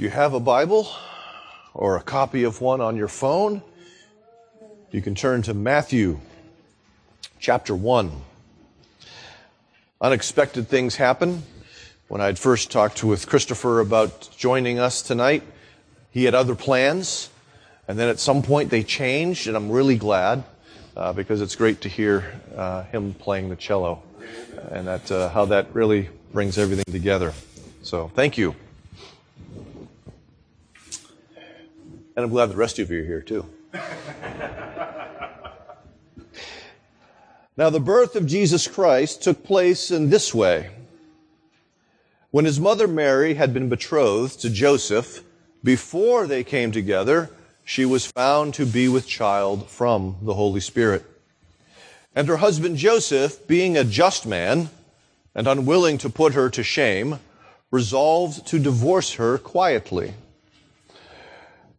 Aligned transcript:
You 0.00 0.08
have 0.08 0.32
a 0.32 0.40
Bible 0.40 0.88
or 1.74 1.98
a 1.98 2.02
copy 2.02 2.44
of 2.44 2.62
one 2.62 2.80
on 2.80 2.96
your 2.96 3.06
phone, 3.06 3.60
you 4.90 5.02
can 5.02 5.14
turn 5.14 5.42
to 5.42 5.52
Matthew 5.52 6.20
chapter 7.38 7.74
1. 7.74 8.10
Unexpected 10.00 10.68
things 10.68 10.96
happen. 10.96 11.42
When 12.08 12.22
I'd 12.22 12.38
first 12.38 12.70
talked 12.70 13.04
with 13.04 13.28
Christopher 13.28 13.80
about 13.80 14.30
joining 14.38 14.78
us 14.78 15.02
tonight, 15.02 15.42
he 16.10 16.24
had 16.24 16.34
other 16.34 16.54
plans, 16.54 17.28
and 17.86 17.98
then 17.98 18.08
at 18.08 18.18
some 18.18 18.40
point 18.40 18.70
they 18.70 18.82
changed, 18.82 19.48
and 19.48 19.54
I'm 19.54 19.70
really 19.70 19.96
glad 19.96 20.44
uh, 20.96 21.12
because 21.12 21.42
it's 21.42 21.56
great 21.56 21.82
to 21.82 21.90
hear 21.90 22.40
uh, 22.56 22.84
him 22.84 23.12
playing 23.12 23.50
the 23.50 23.56
cello 23.56 24.02
and 24.70 24.86
that 24.86 25.12
uh, 25.12 25.28
how 25.28 25.44
that 25.44 25.74
really 25.74 26.08
brings 26.32 26.56
everything 26.56 26.90
together. 26.90 27.34
So 27.82 28.10
thank 28.14 28.38
you. 28.38 28.54
And 32.20 32.26
I'm 32.26 32.32
glad 32.32 32.50
the 32.50 32.56
rest 32.56 32.78
of 32.78 32.90
you 32.90 33.00
are 33.00 33.06
here 33.06 33.22
too. 33.22 33.46
now, 37.56 37.70
the 37.70 37.80
birth 37.80 38.14
of 38.14 38.26
Jesus 38.26 38.68
Christ 38.68 39.22
took 39.22 39.42
place 39.42 39.90
in 39.90 40.10
this 40.10 40.34
way. 40.34 40.68
When 42.30 42.44
his 42.44 42.60
mother 42.60 42.86
Mary 42.86 43.32
had 43.32 43.54
been 43.54 43.70
betrothed 43.70 44.38
to 44.40 44.50
Joseph, 44.50 45.24
before 45.64 46.26
they 46.26 46.44
came 46.44 46.72
together, 46.72 47.30
she 47.64 47.86
was 47.86 48.04
found 48.04 48.52
to 48.52 48.66
be 48.66 48.86
with 48.86 49.06
child 49.06 49.70
from 49.70 50.16
the 50.20 50.34
Holy 50.34 50.60
Spirit. 50.60 51.06
And 52.14 52.28
her 52.28 52.36
husband 52.36 52.76
Joseph, 52.76 53.46
being 53.46 53.78
a 53.78 53.84
just 53.84 54.26
man 54.26 54.68
and 55.34 55.46
unwilling 55.46 55.96
to 55.96 56.10
put 56.10 56.34
her 56.34 56.50
to 56.50 56.62
shame, 56.62 57.18
resolved 57.70 58.46
to 58.48 58.58
divorce 58.58 59.14
her 59.14 59.38
quietly. 59.38 60.12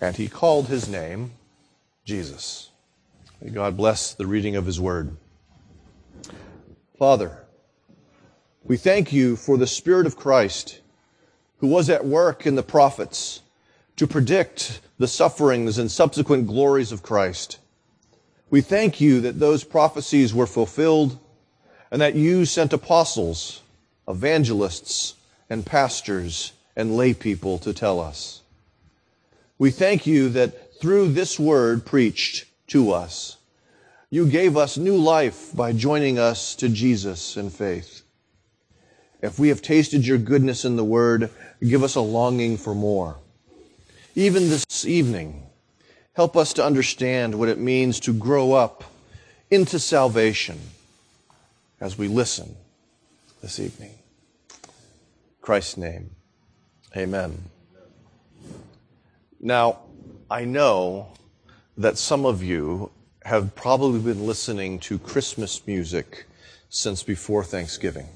And 0.00 0.16
he 0.16 0.28
called 0.28 0.68
his 0.68 0.88
name 0.88 1.32
Jesus. 2.04 2.70
May 3.40 3.50
God 3.50 3.76
bless 3.76 4.14
the 4.14 4.26
reading 4.26 4.56
of 4.56 4.66
his 4.66 4.80
word. 4.80 5.16
Father, 6.98 7.38
we 8.64 8.76
thank 8.76 9.12
you 9.12 9.36
for 9.36 9.56
the 9.56 9.66
Spirit 9.66 10.06
of 10.06 10.16
Christ 10.16 10.80
who 11.58 11.66
was 11.66 11.90
at 11.90 12.04
work 12.04 12.46
in 12.46 12.54
the 12.54 12.62
prophets 12.62 13.42
to 13.96 14.06
predict 14.06 14.80
the 14.98 15.08
sufferings 15.08 15.78
and 15.78 15.90
subsequent 15.90 16.46
glories 16.46 16.92
of 16.92 17.02
Christ. 17.02 17.58
We 18.48 18.62
thank 18.62 19.00
you 19.00 19.20
that 19.20 19.38
those 19.38 19.62
prophecies 19.62 20.34
were 20.34 20.46
fulfilled 20.46 21.18
and 21.90 22.00
that 22.00 22.14
you 22.14 22.44
sent 22.44 22.72
apostles, 22.72 23.62
evangelists, 24.08 25.14
and 25.48 25.66
pastors 25.66 26.52
and 26.76 26.96
lay 26.96 27.12
people 27.12 27.58
to 27.58 27.72
tell 27.72 28.00
us. 28.00 28.39
We 29.60 29.70
thank 29.70 30.08
you 30.08 30.28
that 30.30 30.80
through 30.80 31.12
this 31.12 31.38
word 31.38 31.86
preached 31.86 32.46
to 32.68 32.90
us, 32.90 33.36
you 34.10 34.26
gave 34.26 34.56
us 34.56 34.76
new 34.76 34.96
life 34.96 35.54
by 35.54 35.72
joining 35.72 36.18
us 36.18 36.56
to 36.56 36.68
Jesus 36.68 37.36
in 37.36 37.50
faith. 37.50 38.02
If 39.22 39.38
we 39.38 39.50
have 39.50 39.62
tasted 39.62 40.04
your 40.04 40.18
goodness 40.18 40.64
in 40.64 40.74
the 40.74 40.84
word, 40.84 41.30
give 41.62 41.84
us 41.84 41.94
a 41.94 42.00
longing 42.00 42.56
for 42.56 42.74
more. 42.74 43.18
Even 44.16 44.48
this 44.48 44.84
evening, 44.84 45.46
Help 46.20 46.36
us 46.36 46.52
to 46.52 46.64
understand 46.64 47.34
what 47.34 47.48
it 47.48 47.58
means 47.58 48.00
to 48.00 48.12
grow 48.12 48.52
up 48.52 48.84
into 49.50 49.78
salvation 49.78 50.58
as 51.80 51.96
we 51.96 52.08
listen 52.08 52.56
this 53.40 53.58
evening. 53.58 53.98
In 54.52 54.70
Christ's 55.40 55.76
name, 55.76 56.10
amen. 56.96 57.38
Now, 59.42 59.78
I 60.30 60.44
know 60.44 61.12
that 61.78 61.96
some 61.96 62.26
of 62.26 62.42
you 62.42 62.90
have 63.24 63.54
probably 63.54 63.98
been 63.98 64.26
listening 64.26 64.78
to 64.80 64.98
Christmas 64.98 65.66
music 65.66 66.26
since 66.68 67.02
before 67.02 67.42
Thanksgiving. 67.42 68.06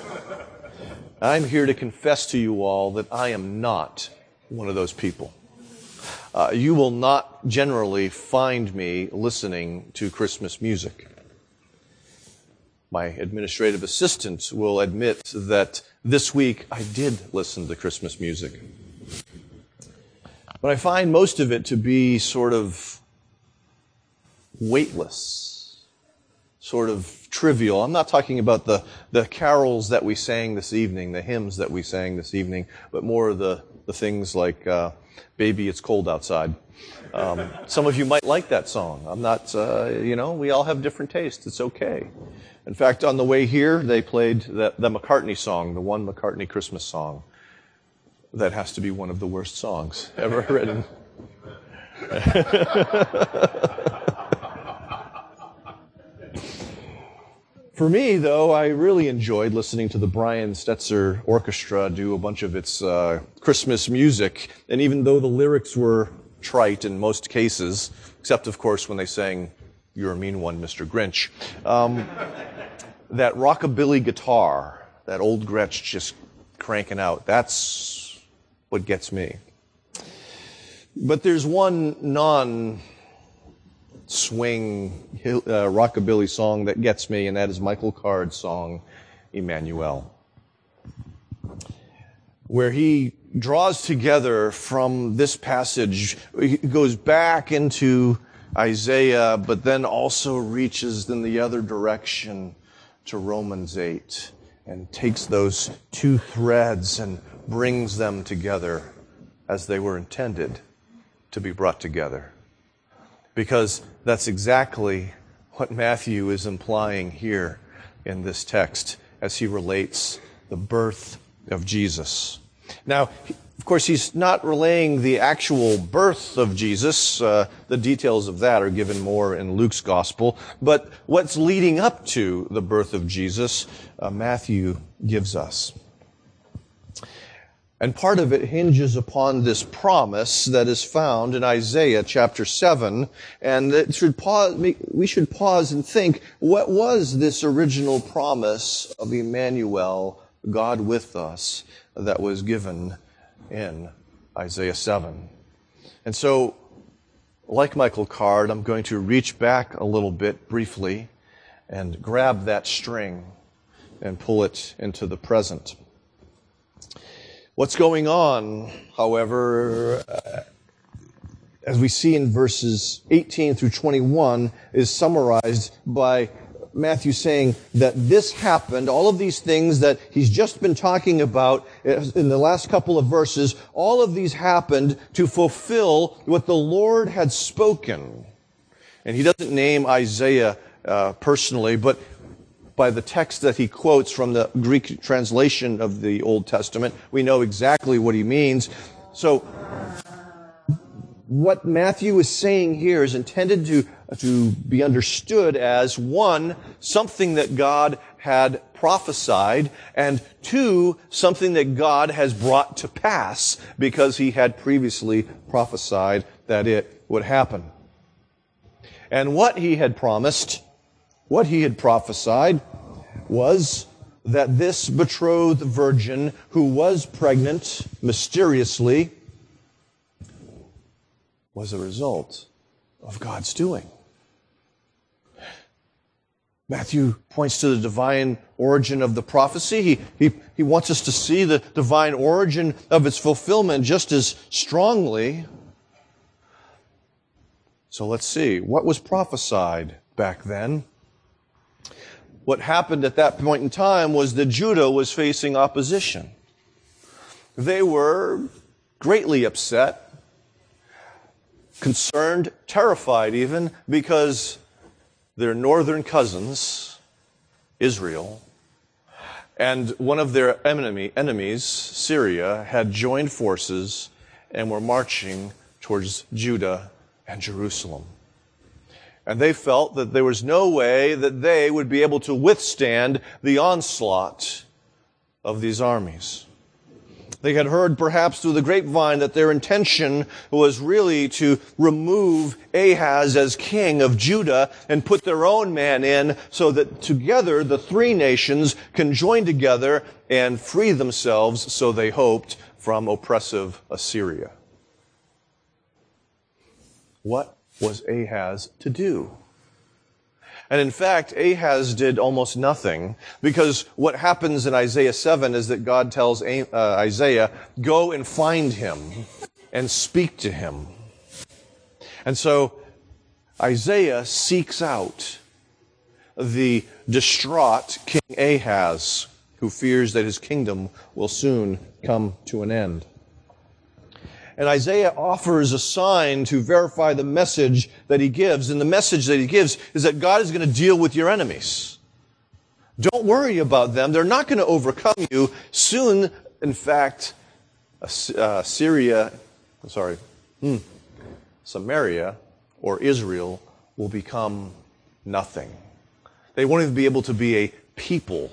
I'm 1.22 1.44
here 1.44 1.66
to 1.66 1.74
confess 1.74 2.26
to 2.32 2.38
you 2.38 2.64
all 2.64 2.92
that 2.94 3.06
I 3.12 3.28
am 3.28 3.60
not 3.60 4.10
one 4.48 4.68
of 4.68 4.74
those 4.74 4.92
people. 4.92 5.32
Uh, 6.34 6.50
you 6.52 6.74
will 6.74 6.90
not 6.90 7.46
generally 7.46 8.08
find 8.08 8.74
me 8.74 9.08
listening 9.12 9.92
to 9.94 10.10
Christmas 10.10 10.60
music. 10.60 11.06
My 12.90 13.04
administrative 13.06 13.84
assistant 13.84 14.50
will 14.52 14.80
admit 14.80 15.22
that 15.32 15.82
this 16.04 16.34
week 16.34 16.66
I 16.72 16.82
did 16.82 17.32
listen 17.32 17.68
to 17.68 17.76
Christmas 17.76 18.18
music. 18.18 18.60
But 20.64 20.72
I 20.72 20.76
find 20.76 21.12
most 21.12 21.40
of 21.40 21.52
it 21.52 21.66
to 21.66 21.76
be 21.76 22.18
sort 22.18 22.54
of 22.54 22.98
weightless, 24.58 25.82
sort 26.58 26.88
of 26.88 27.28
trivial. 27.30 27.82
I'm 27.82 27.92
not 27.92 28.08
talking 28.08 28.38
about 28.38 28.64
the, 28.64 28.82
the 29.12 29.26
carols 29.26 29.90
that 29.90 30.02
we 30.02 30.14
sang 30.14 30.54
this 30.54 30.72
evening, 30.72 31.12
the 31.12 31.20
hymns 31.20 31.58
that 31.58 31.70
we 31.70 31.82
sang 31.82 32.16
this 32.16 32.34
evening, 32.34 32.64
but 32.90 33.04
more 33.04 33.28
of 33.28 33.36
the, 33.36 33.62
the 33.84 33.92
things 33.92 34.34
like 34.34 34.66
uh, 34.66 34.92
Baby, 35.36 35.68
It's 35.68 35.82
Cold 35.82 36.08
Outside. 36.08 36.54
Um, 37.12 37.50
some 37.66 37.86
of 37.86 37.98
you 37.98 38.06
might 38.06 38.24
like 38.24 38.48
that 38.48 38.66
song. 38.66 39.04
I'm 39.06 39.20
not, 39.20 39.54
uh, 39.54 39.90
you 39.90 40.16
know, 40.16 40.32
we 40.32 40.48
all 40.48 40.64
have 40.64 40.80
different 40.80 41.10
tastes. 41.10 41.46
It's 41.46 41.60
okay. 41.60 42.08
In 42.66 42.72
fact, 42.72 43.04
on 43.04 43.18
the 43.18 43.24
way 43.24 43.44
here, 43.44 43.82
they 43.82 44.00
played 44.00 44.40
the, 44.40 44.72
the 44.78 44.88
McCartney 44.88 45.36
song, 45.36 45.74
the 45.74 45.82
one 45.82 46.06
McCartney 46.06 46.48
Christmas 46.48 46.84
song. 46.84 47.22
That 48.34 48.52
has 48.52 48.72
to 48.72 48.80
be 48.80 48.90
one 48.90 49.10
of 49.10 49.20
the 49.20 49.28
worst 49.28 49.56
songs 49.56 50.10
ever 50.16 50.40
written. 50.48 50.84
For 57.74 57.88
me, 57.88 58.16
though, 58.16 58.50
I 58.52 58.66
really 58.68 59.08
enjoyed 59.08 59.52
listening 59.52 59.88
to 59.90 59.98
the 59.98 60.06
Brian 60.08 60.52
Setzer 60.52 61.20
Orchestra 61.26 61.88
do 61.90 62.14
a 62.14 62.18
bunch 62.18 62.42
of 62.42 62.56
its 62.56 62.82
uh, 62.82 63.20
Christmas 63.40 63.88
music. 63.88 64.50
And 64.68 64.80
even 64.80 65.04
though 65.04 65.20
the 65.20 65.28
lyrics 65.28 65.76
were 65.76 66.10
trite 66.40 66.84
in 66.84 66.98
most 66.98 67.28
cases, 67.28 67.90
except, 68.18 68.48
of 68.48 68.58
course, 68.58 68.88
when 68.88 68.98
they 68.98 69.06
sang, 69.06 69.50
You're 69.94 70.12
a 70.12 70.16
Mean 70.16 70.40
One, 70.40 70.60
Mr. 70.60 70.84
Grinch, 70.86 71.30
um, 71.64 72.08
that 73.10 73.34
rockabilly 73.34 74.04
guitar, 74.04 74.86
that 75.06 75.20
old 75.20 75.46
Gretsch 75.46 75.82
just 75.82 76.14
cranking 76.58 76.98
out, 76.98 77.26
that's 77.26 78.03
what 78.74 78.86
gets 78.86 79.12
me. 79.12 79.36
But 80.96 81.22
there's 81.22 81.46
one 81.46 81.94
non 82.00 82.80
swing 84.06 84.92
uh, 85.24 85.70
rockabilly 85.70 86.28
song 86.28 86.64
that 86.64 86.80
gets 86.80 87.08
me, 87.08 87.28
and 87.28 87.36
that 87.36 87.50
is 87.50 87.60
Michael 87.60 87.92
Card's 87.92 88.34
song, 88.34 88.82
Immanuel, 89.32 90.12
where 92.48 92.72
he 92.72 93.12
draws 93.38 93.80
together 93.80 94.50
from 94.50 95.18
this 95.18 95.36
passage, 95.36 96.18
he 96.36 96.56
goes 96.56 96.96
back 96.96 97.52
into 97.52 98.18
Isaiah, 98.58 99.36
but 99.38 99.62
then 99.62 99.84
also 99.84 100.36
reaches 100.36 101.08
in 101.08 101.22
the 101.22 101.38
other 101.38 101.62
direction 101.62 102.56
to 103.04 103.18
Romans 103.18 103.78
8 103.78 104.32
and 104.66 104.90
takes 104.90 105.26
those 105.26 105.70
two 105.92 106.18
threads 106.18 106.98
and 106.98 107.20
brings 107.48 107.96
them 107.96 108.24
together 108.24 108.92
as 109.48 109.66
they 109.66 109.78
were 109.78 109.96
intended 109.96 110.60
to 111.30 111.40
be 111.40 111.52
brought 111.52 111.80
together. 111.80 112.32
Because 113.34 113.82
that's 114.04 114.28
exactly 114.28 115.12
what 115.52 115.70
Matthew 115.70 116.30
is 116.30 116.46
implying 116.46 117.10
here 117.10 117.58
in 118.04 118.22
this 118.22 118.44
text 118.44 118.96
as 119.20 119.36
he 119.36 119.46
relates 119.46 120.20
the 120.48 120.56
birth 120.56 121.18
of 121.48 121.64
Jesus. 121.64 122.38
Now, 122.86 123.10
of 123.58 123.64
course, 123.64 123.86
he's 123.86 124.14
not 124.14 124.44
relaying 124.44 125.02
the 125.02 125.20
actual 125.20 125.78
birth 125.78 126.36
of 126.36 126.54
Jesus. 126.54 127.20
Uh, 127.20 127.48
the 127.68 127.76
details 127.76 128.28
of 128.28 128.40
that 128.40 128.62
are 128.62 128.70
given 128.70 129.00
more 129.00 129.36
in 129.36 129.54
Luke's 129.54 129.80
gospel. 129.80 130.36
But 130.60 130.90
what's 131.06 131.36
leading 131.36 131.78
up 131.80 132.04
to 132.06 132.46
the 132.50 132.62
birth 132.62 132.94
of 132.94 133.06
Jesus, 133.06 133.66
uh, 133.98 134.10
Matthew 134.10 134.78
gives 135.06 135.36
us. 135.36 135.72
And 137.80 137.94
part 137.94 138.20
of 138.20 138.32
it 138.32 138.42
hinges 138.48 138.96
upon 138.96 139.42
this 139.42 139.64
promise 139.64 140.44
that 140.46 140.68
is 140.68 140.84
found 140.84 141.34
in 141.34 141.42
Isaiah 141.42 142.02
chapter 142.02 142.44
7. 142.44 143.08
And 143.42 143.94
should 143.94 144.16
pause, 144.16 144.54
we 144.54 145.06
should 145.06 145.30
pause 145.30 145.72
and 145.72 145.84
think, 145.84 146.20
what 146.38 146.70
was 146.70 147.18
this 147.18 147.42
original 147.42 148.00
promise 148.00 148.94
of 148.98 149.12
Immanuel, 149.12 150.22
God 150.48 150.80
with 150.80 151.16
us, 151.16 151.64
that 151.96 152.20
was 152.20 152.42
given 152.42 152.96
in 153.50 153.90
Isaiah 154.38 154.74
7? 154.74 155.28
And 156.04 156.14
so, 156.14 156.56
like 157.48 157.76
Michael 157.76 158.06
Card, 158.06 158.50
I'm 158.50 158.62
going 158.62 158.84
to 158.84 158.98
reach 158.98 159.38
back 159.38 159.74
a 159.74 159.84
little 159.84 160.12
bit 160.12 160.48
briefly 160.48 161.08
and 161.68 162.00
grab 162.00 162.44
that 162.44 162.66
string 162.66 163.24
and 164.00 164.18
pull 164.18 164.44
it 164.44 164.74
into 164.78 165.06
the 165.06 165.16
present. 165.16 165.74
What's 167.56 167.76
going 167.76 168.08
on, 168.08 168.68
however, 168.96 170.02
uh, 170.08 170.40
as 171.64 171.78
we 171.78 171.86
see 171.86 172.16
in 172.16 172.32
verses 172.32 173.02
18 173.12 173.54
through 173.54 173.70
21, 173.70 174.50
is 174.72 174.90
summarized 174.90 175.72
by 175.86 176.30
Matthew 176.72 177.12
saying 177.12 177.54
that 177.74 177.92
this 177.94 178.32
happened, 178.32 178.88
all 178.88 179.08
of 179.08 179.18
these 179.18 179.38
things 179.38 179.78
that 179.80 180.00
he's 180.10 180.30
just 180.30 180.60
been 180.60 180.74
talking 180.74 181.20
about 181.20 181.64
in 181.84 182.28
the 182.28 182.38
last 182.38 182.70
couple 182.70 182.98
of 182.98 183.06
verses, 183.06 183.54
all 183.72 184.02
of 184.02 184.16
these 184.16 184.32
happened 184.32 184.98
to 185.12 185.28
fulfill 185.28 186.20
what 186.24 186.46
the 186.46 186.56
Lord 186.56 187.08
had 187.08 187.30
spoken. 187.30 188.26
And 189.04 189.16
he 189.16 189.22
doesn't 189.22 189.54
name 189.54 189.86
Isaiah 189.86 190.58
uh, 190.84 191.12
personally, 191.12 191.76
but 191.76 192.00
by 192.76 192.90
the 192.90 193.02
text 193.02 193.40
that 193.42 193.56
he 193.56 193.68
quotes 193.68 194.10
from 194.10 194.32
the 194.32 194.50
Greek 194.60 195.00
translation 195.00 195.80
of 195.80 196.00
the 196.00 196.22
Old 196.22 196.46
Testament. 196.46 196.94
We 197.10 197.22
know 197.22 197.40
exactly 197.40 197.98
what 197.98 198.14
he 198.14 198.24
means. 198.24 198.68
So, 199.12 199.40
what 201.26 201.64
Matthew 201.64 202.18
is 202.18 202.28
saying 202.28 202.74
here 202.74 203.02
is 203.02 203.14
intended 203.14 203.66
to, 203.66 203.86
to 204.18 204.50
be 204.50 204.82
understood 204.82 205.56
as 205.56 205.98
one, 205.98 206.56
something 206.80 207.34
that 207.34 207.56
God 207.56 207.98
had 208.18 208.60
prophesied, 208.74 209.70
and 209.94 210.20
two, 210.42 210.98
something 211.10 211.54
that 211.54 211.76
God 211.76 212.10
has 212.10 212.34
brought 212.34 212.76
to 212.78 212.88
pass 212.88 213.56
because 213.78 214.16
he 214.16 214.32
had 214.32 214.58
previously 214.58 215.22
prophesied 215.48 216.24
that 216.46 216.66
it 216.66 217.04
would 217.08 217.22
happen. 217.22 217.70
And 219.10 219.34
what 219.34 219.58
he 219.58 219.76
had 219.76 219.96
promised 219.96 220.63
what 221.28 221.46
he 221.46 221.62
had 221.62 221.78
prophesied 221.78 222.60
was 223.28 223.86
that 224.24 224.58
this 224.58 224.88
betrothed 224.88 225.60
virgin 225.60 226.32
who 226.50 226.64
was 226.64 227.06
pregnant 227.06 227.86
mysteriously 228.02 229.10
was 231.52 231.72
a 231.72 231.78
result 231.78 232.46
of 233.02 233.20
God's 233.20 233.54
doing. 233.54 233.88
Matthew 236.68 237.16
points 237.28 237.60
to 237.60 237.68
the 237.68 237.82
divine 237.82 238.38
origin 238.56 239.02
of 239.02 239.14
the 239.14 239.22
prophecy. 239.22 239.82
He, 239.82 240.00
he, 240.18 240.32
he 240.56 240.62
wants 240.62 240.90
us 240.90 241.02
to 241.02 241.12
see 241.12 241.44
the 241.44 241.58
divine 241.58 242.14
origin 242.14 242.74
of 242.90 243.06
its 243.06 243.18
fulfillment 243.18 243.84
just 243.84 244.12
as 244.12 244.34
strongly. 244.48 245.44
So 247.90 248.06
let's 248.06 248.26
see. 248.26 248.60
What 248.60 248.86
was 248.86 248.98
prophesied 248.98 249.96
back 250.16 250.42
then? 250.42 250.84
What 252.44 252.60
happened 252.60 253.04
at 253.04 253.16
that 253.16 253.38
point 253.38 253.62
in 253.62 253.70
time 253.70 254.12
was 254.12 254.34
that 254.34 254.46
Judah 254.46 254.90
was 254.90 255.12
facing 255.12 255.56
opposition. 255.56 256.30
They 257.56 257.82
were 257.82 258.42
greatly 258.98 259.44
upset, 259.44 260.12
concerned, 261.80 262.50
terrified 262.66 263.34
even, 263.34 263.70
because 263.88 264.58
their 265.36 265.54
northern 265.54 266.02
cousins, 266.02 266.98
Israel, 267.80 268.42
and 269.56 269.90
one 269.98 270.18
of 270.18 270.32
their 270.32 270.64
enemy, 270.66 271.12
enemies, 271.16 271.64
Syria, 271.64 272.64
had 272.64 272.90
joined 272.90 273.30
forces 273.30 274.10
and 274.50 274.70
were 274.70 274.80
marching 274.80 275.52
towards 275.80 276.24
Judah 276.32 276.90
and 277.26 277.40
Jerusalem. 277.40 278.04
And 279.26 279.40
they 279.40 279.52
felt 279.52 279.94
that 279.94 280.12
there 280.12 280.24
was 280.24 280.44
no 280.44 280.68
way 280.68 281.14
that 281.14 281.40
they 281.40 281.70
would 281.70 281.88
be 281.88 282.02
able 282.02 282.20
to 282.20 282.34
withstand 282.34 283.20
the 283.42 283.58
onslaught 283.58 284.64
of 285.44 285.60
these 285.60 285.80
armies. 285.80 286.46
They 287.44 287.52
had 287.52 287.66
heard 287.66 287.98
perhaps 287.98 288.40
through 288.40 288.54
the 288.54 288.62
grapevine 288.62 289.18
that 289.18 289.34
their 289.34 289.50
intention 289.50 290.24
was 290.50 290.80
really 290.80 291.28
to 291.28 291.60
remove 291.76 292.56
Ahaz 292.72 293.36
as 293.36 293.54
king 293.54 294.00
of 294.00 294.16
Judah 294.16 294.70
and 294.88 295.04
put 295.04 295.24
their 295.24 295.44
own 295.44 295.74
man 295.74 296.04
in 296.04 296.38
so 296.48 296.72
that 296.72 297.02
together 297.02 297.62
the 297.62 297.76
three 297.76 298.14
nations 298.14 298.76
can 298.94 299.12
join 299.12 299.44
together 299.44 300.02
and 300.30 300.58
free 300.58 300.92
themselves, 300.92 301.70
so 301.70 301.92
they 301.92 302.08
hoped, 302.08 302.56
from 302.78 303.08
oppressive 303.08 303.82
Assyria. 303.90 304.50
What 307.22 307.58
was 307.84 308.02
Ahaz 308.08 308.70
to 308.80 308.90
do? 308.90 309.36
And 310.70 310.80
in 310.80 310.90
fact, 310.90 311.32
Ahaz 311.36 311.94
did 311.94 312.18
almost 312.18 312.56
nothing 312.56 313.16
because 313.42 313.82
what 313.96 314.16
happens 314.16 314.66
in 314.66 314.74
Isaiah 314.74 315.12
7 315.12 315.54
is 315.54 315.68
that 315.68 315.84
God 315.84 316.10
tells 316.10 316.42
uh, 316.42 316.64
Isaiah, 316.72 317.50
go 317.80 318.12
and 318.12 318.26
find 318.26 318.72
him 318.72 318.98
and 319.72 319.90
speak 319.90 320.38
to 320.38 320.50
him. 320.50 320.86
And 322.24 322.38
so 322.38 322.72
Isaiah 323.60 324.24
seeks 324.24 324.80
out 324.80 325.38
the 326.36 326.84
distraught 327.08 327.98
King 328.06 328.36
Ahaz 328.38 329.26
who 329.56 329.70
fears 329.70 330.12
that 330.14 330.24
his 330.24 330.38
kingdom 330.38 330.90
will 331.14 331.28
soon 331.28 331.78
come 332.04 332.34
to 332.46 332.62
an 332.62 332.70
end. 332.70 333.06
And 334.56 334.68
Isaiah 334.68 335.12
offers 335.16 335.72
a 335.72 335.78
sign 335.78 336.44
to 336.46 336.60
verify 336.62 337.14
the 337.14 337.24
message 337.24 337.90
that 338.08 338.20
he 338.20 338.28
gives. 338.28 338.70
And 338.70 338.80
the 338.80 338.84
message 338.84 339.26
that 339.26 339.38
he 339.38 339.46
gives 339.46 339.78
is 339.94 340.04
that 340.04 340.20
God 340.20 340.40
is 340.40 340.52
going 340.52 340.66
to 340.66 340.72
deal 340.72 340.96
with 340.96 341.16
your 341.16 341.28
enemies. 341.28 341.98
Don't 343.00 343.24
worry 343.24 343.58
about 343.58 343.94
them. 343.94 344.12
They're 344.12 344.22
not 344.22 344.46
going 344.46 344.58
to 344.58 344.66
overcome 344.66 345.26
you. 345.30 345.50
Soon, 345.72 346.30
in 346.62 346.72
fact, 346.72 347.34
uh, 348.00 348.62
Syria, 348.62 349.32
sorry, 349.88 350.18
hmm, 350.60 350.76
Samaria 351.64 352.36
or 352.80 353.02
Israel 353.02 353.60
will 353.96 354.08
become 354.08 354.72
nothing. 355.24 355.74
They 356.54 356.64
won't 356.64 356.82
even 356.82 356.94
be 356.94 357.06
able 357.06 357.22
to 357.22 357.34
be 357.34 357.56
a 357.56 357.68
people. 357.96 358.52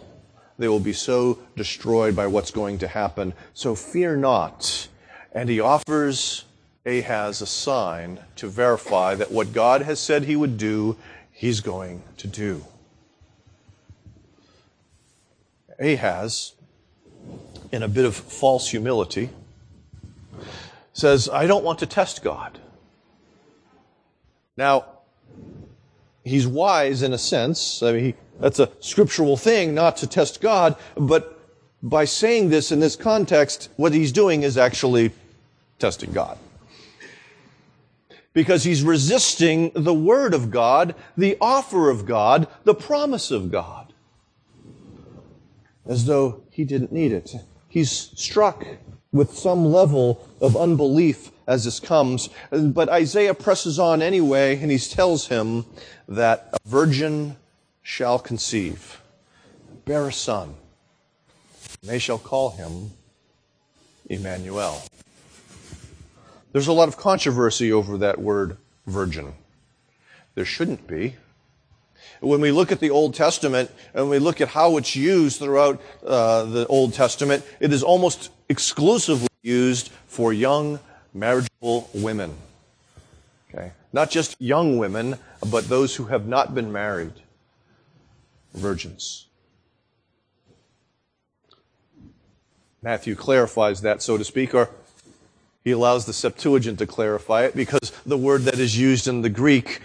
They 0.57 0.67
will 0.67 0.79
be 0.79 0.93
so 0.93 1.39
destroyed 1.55 2.15
by 2.15 2.27
what's 2.27 2.51
going 2.51 2.79
to 2.79 2.87
happen. 2.87 3.33
So 3.53 3.75
fear 3.75 4.15
not. 4.15 4.87
And 5.31 5.49
he 5.49 5.59
offers 5.59 6.45
Ahaz 6.85 7.41
a 7.41 7.45
sign 7.45 8.19
to 8.37 8.47
verify 8.47 9.15
that 9.15 9.31
what 9.31 9.53
God 9.53 9.81
has 9.83 9.99
said 9.99 10.23
he 10.23 10.35
would 10.35 10.57
do, 10.57 10.97
he's 11.31 11.61
going 11.61 12.03
to 12.17 12.27
do. 12.27 12.65
Ahaz, 15.79 16.53
in 17.71 17.83
a 17.83 17.87
bit 17.87 18.05
of 18.05 18.15
false 18.15 18.69
humility, 18.69 19.29
says, 20.93 21.29
I 21.29 21.47
don't 21.47 21.63
want 21.63 21.79
to 21.79 21.85
test 21.85 22.23
God. 22.23 22.59
Now, 24.57 24.85
he's 26.23 26.45
wise 26.45 27.01
in 27.01 27.13
a 27.13 27.17
sense. 27.17 27.81
I 27.81 27.93
mean, 27.93 28.03
he, 28.03 28.15
that's 28.39 28.59
a 28.59 28.69
scriptural 28.79 29.37
thing 29.37 29.73
not 29.73 29.97
to 29.97 30.07
test 30.07 30.41
God, 30.41 30.75
but 30.95 31.39
by 31.81 32.05
saying 32.05 32.49
this 32.49 32.71
in 32.71 32.79
this 32.79 32.95
context, 32.95 33.69
what 33.77 33.93
he's 33.93 34.11
doing 34.11 34.43
is 34.43 34.57
actually 34.57 35.11
testing 35.81 36.11
God. 36.13 36.37
Because 38.33 38.63
he's 38.63 38.83
resisting 38.83 39.71
the 39.73 39.93
word 39.93 40.33
of 40.33 40.51
God, 40.51 40.95
the 41.17 41.35
offer 41.41 41.89
of 41.89 42.05
God, 42.05 42.47
the 42.63 42.73
promise 42.73 43.29
of 43.31 43.51
God. 43.51 43.91
As 45.85 46.05
though 46.05 46.43
he 46.49 46.63
didn't 46.63 46.93
need 46.93 47.11
it. 47.11 47.33
He's 47.67 47.91
struck 47.91 48.65
with 49.11 49.33
some 49.33 49.65
level 49.65 50.25
of 50.39 50.55
unbelief 50.55 51.31
as 51.47 51.65
this 51.65 51.79
comes. 51.79 52.29
But 52.51 52.87
Isaiah 52.87 53.33
presses 53.33 53.79
on 53.79 54.01
anyway, 54.01 54.57
and 54.61 54.71
he 54.71 54.77
tells 54.77 55.27
him 55.27 55.65
that 56.07 56.49
a 56.53 56.69
virgin 56.69 57.35
shall 57.81 58.19
conceive, 58.19 59.01
bear 59.85 60.07
a 60.07 60.13
son, 60.13 60.53
and 61.81 61.89
they 61.89 61.99
shall 61.99 62.19
call 62.19 62.51
him 62.51 62.91
Immanuel. 64.09 64.81
There's 66.51 66.67
a 66.67 66.73
lot 66.73 66.87
of 66.87 66.97
controversy 66.97 67.71
over 67.71 67.97
that 67.99 68.19
word 68.19 68.57
virgin. 68.85 69.33
There 70.35 70.45
shouldn't 70.45 70.87
be. 70.87 71.15
When 72.19 72.41
we 72.41 72.51
look 72.51 72.71
at 72.71 72.79
the 72.79 72.89
Old 72.89 73.15
Testament 73.15 73.71
and 73.93 74.09
we 74.09 74.19
look 74.19 74.41
at 74.41 74.49
how 74.49 74.77
it's 74.77 74.95
used 74.95 75.39
throughout 75.39 75.81
uh, 76.05 76.43
the 76.43 76.67
Old 76.67 76.93
Testament, 76.93 77.45
it 77.59 77.73
is 77.73 77.83
almost 77.83 78.29
exclusively 78.49 79.27
used 79.41 79.91
for 80.07 80.33
young 80.33 80.79
marriageable 81.13 81.89
women. 81.93 82.35
Okay? 83.49 83.71
Not 83.93 84.09
just 84.09 84.35
young 84.39 84.77
women, 84.77 85.17
but 85.49 85.67
those 85.67 85.95
who 85.95 86.05
have 86.05 86.27
not 86.27 86.53
been 86.53 86.71
married. 86.71 87.13
Virgins. 88.53 89.27
Matthew 92.81 93.15
clarifies 93.15 93.81
that, 93.81 94.01
so 94.01 94.17
to 94.17 94.23
speak, 94.23 94.53
or 94.53 94.69
he 95.63 95.71
allows 95.71 96.05
the 96.05 96.13
Septuagint 96.13 96.79
to 96.79 96.87
clarify 96.87 97.43
it 97.43 97.55
because 97.55 97.91
the 98.05 98.17
word 98.17 98.41
that 98.43 98.59
is 98.59 98.77
used 98.77 99.07
in 99.07 99.21
the 99.21 99.29
Greek 99.29 99.81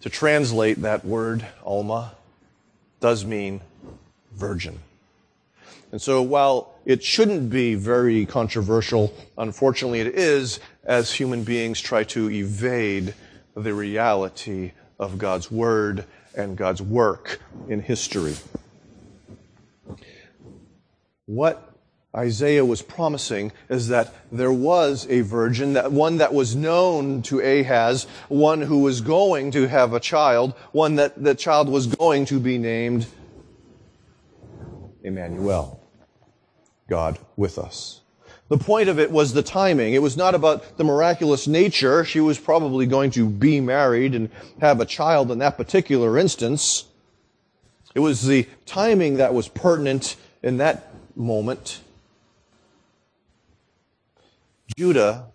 to 0.00 0.10
translate 0.10 0.82
that 0.82 1.04
word, 1.04 1.46
Alma, 1.64 2.12
does 3.00 3.24
mean 3.24 3.60
virgin. 4.34 4.78
And 5.90 6.00
so 6.00 6.20
while 6.20 6.74
it 6.84 7.02
shouldn't 7.02 7.50
be 7.50 7.74
very 7.74 8.26
controversial, 8.26 9.14
unfortunately 9.38 10.00
it 10.00 10.14
is 10.14 10.60
as 10.84 11.12
human 11.12 11.44
beings 11.44 11.80
try 11.80 12.04
to 12.04 12.30
evade 12.30 13.14
the 13.54 13.72
reality 13.72 14.72
of 14.98 15.18
God's 15.18 15.50
Word 15.50 16.04
and 16.36 16.56
God's 16.56 16.82
work 16.82 17.40
in 17.68 17.80
history. 17.80 18.34
What 21.26 21.67
Isaiah 22.18 22.64
was 22.64 22.82
promising 22.82 23.52
is 23.68 23.88
that 23.88 24.12
there 24.32 24.52
was 24.52 25.06
a 25.08 25.20
virgin, 25.20 25.74
that 25.74 25.92
one 25.92 26.16
that 26.18 26.34
was 26.34 26.56
known 26.56 27.22
to 27.22 27.38
Ahaz, 27.38 28.08
one 28.28 28.60
who 28.60 28.78
was 28.78 29.00
going 29.00 29.52
to 29.52 29.68
have 29.68 29.92
a 29.92 30.00
child, 30.00 30.54
one 30.72 30.96
that 30.96 31.22
the 31.22 31.36
child 31.36 31.68
was 31.68 31.86
going 31.86 32.24
to 32.26 32.40
be 32.40 32.58
named 32.58 33.06
Immanuel, 35.04 35.80
God 36.88 37.20
with 37.36 37.56
us. 37.56 38.00
The 38.48 38.58
point 38.58 38.88
of 38.88 38.98
it 38.98 39.12
was 39.12 39.32
the 39.32 39.42
timing. 39.42 39.94
It 39.94 40.02
was 40.02 40.16
not 40.16 40.34
about 40.34 40.76
the 40.76 40.82
miraculous 40.82 41.46
nature. 41.46 42.04
She 42.04 42.18
was 42.18 42.36
probably 42.36 42.86
going 42.86 43.12
to 43.12 43.28
be 43.28 43.60
married 43.60 44.16
and 44.16 44.28
have 44.60 44.80
a 44.80 44.86
child 44.86 45.30
in 45.30 45.38
that 45.38 45.56
particular 45.56 46.18
instance. 46.18 46.86
It 47.94 48.00
was 48.00 48.26
the 48.26 48.48
timing 48.66 49.18
that 49.18 49.34
was 49.34 49.46
pertinent 49.46 50.16
in 50.42 50.56
that 50.56 50.92
moment. 51.14 51.80
Judah 54.76 55.26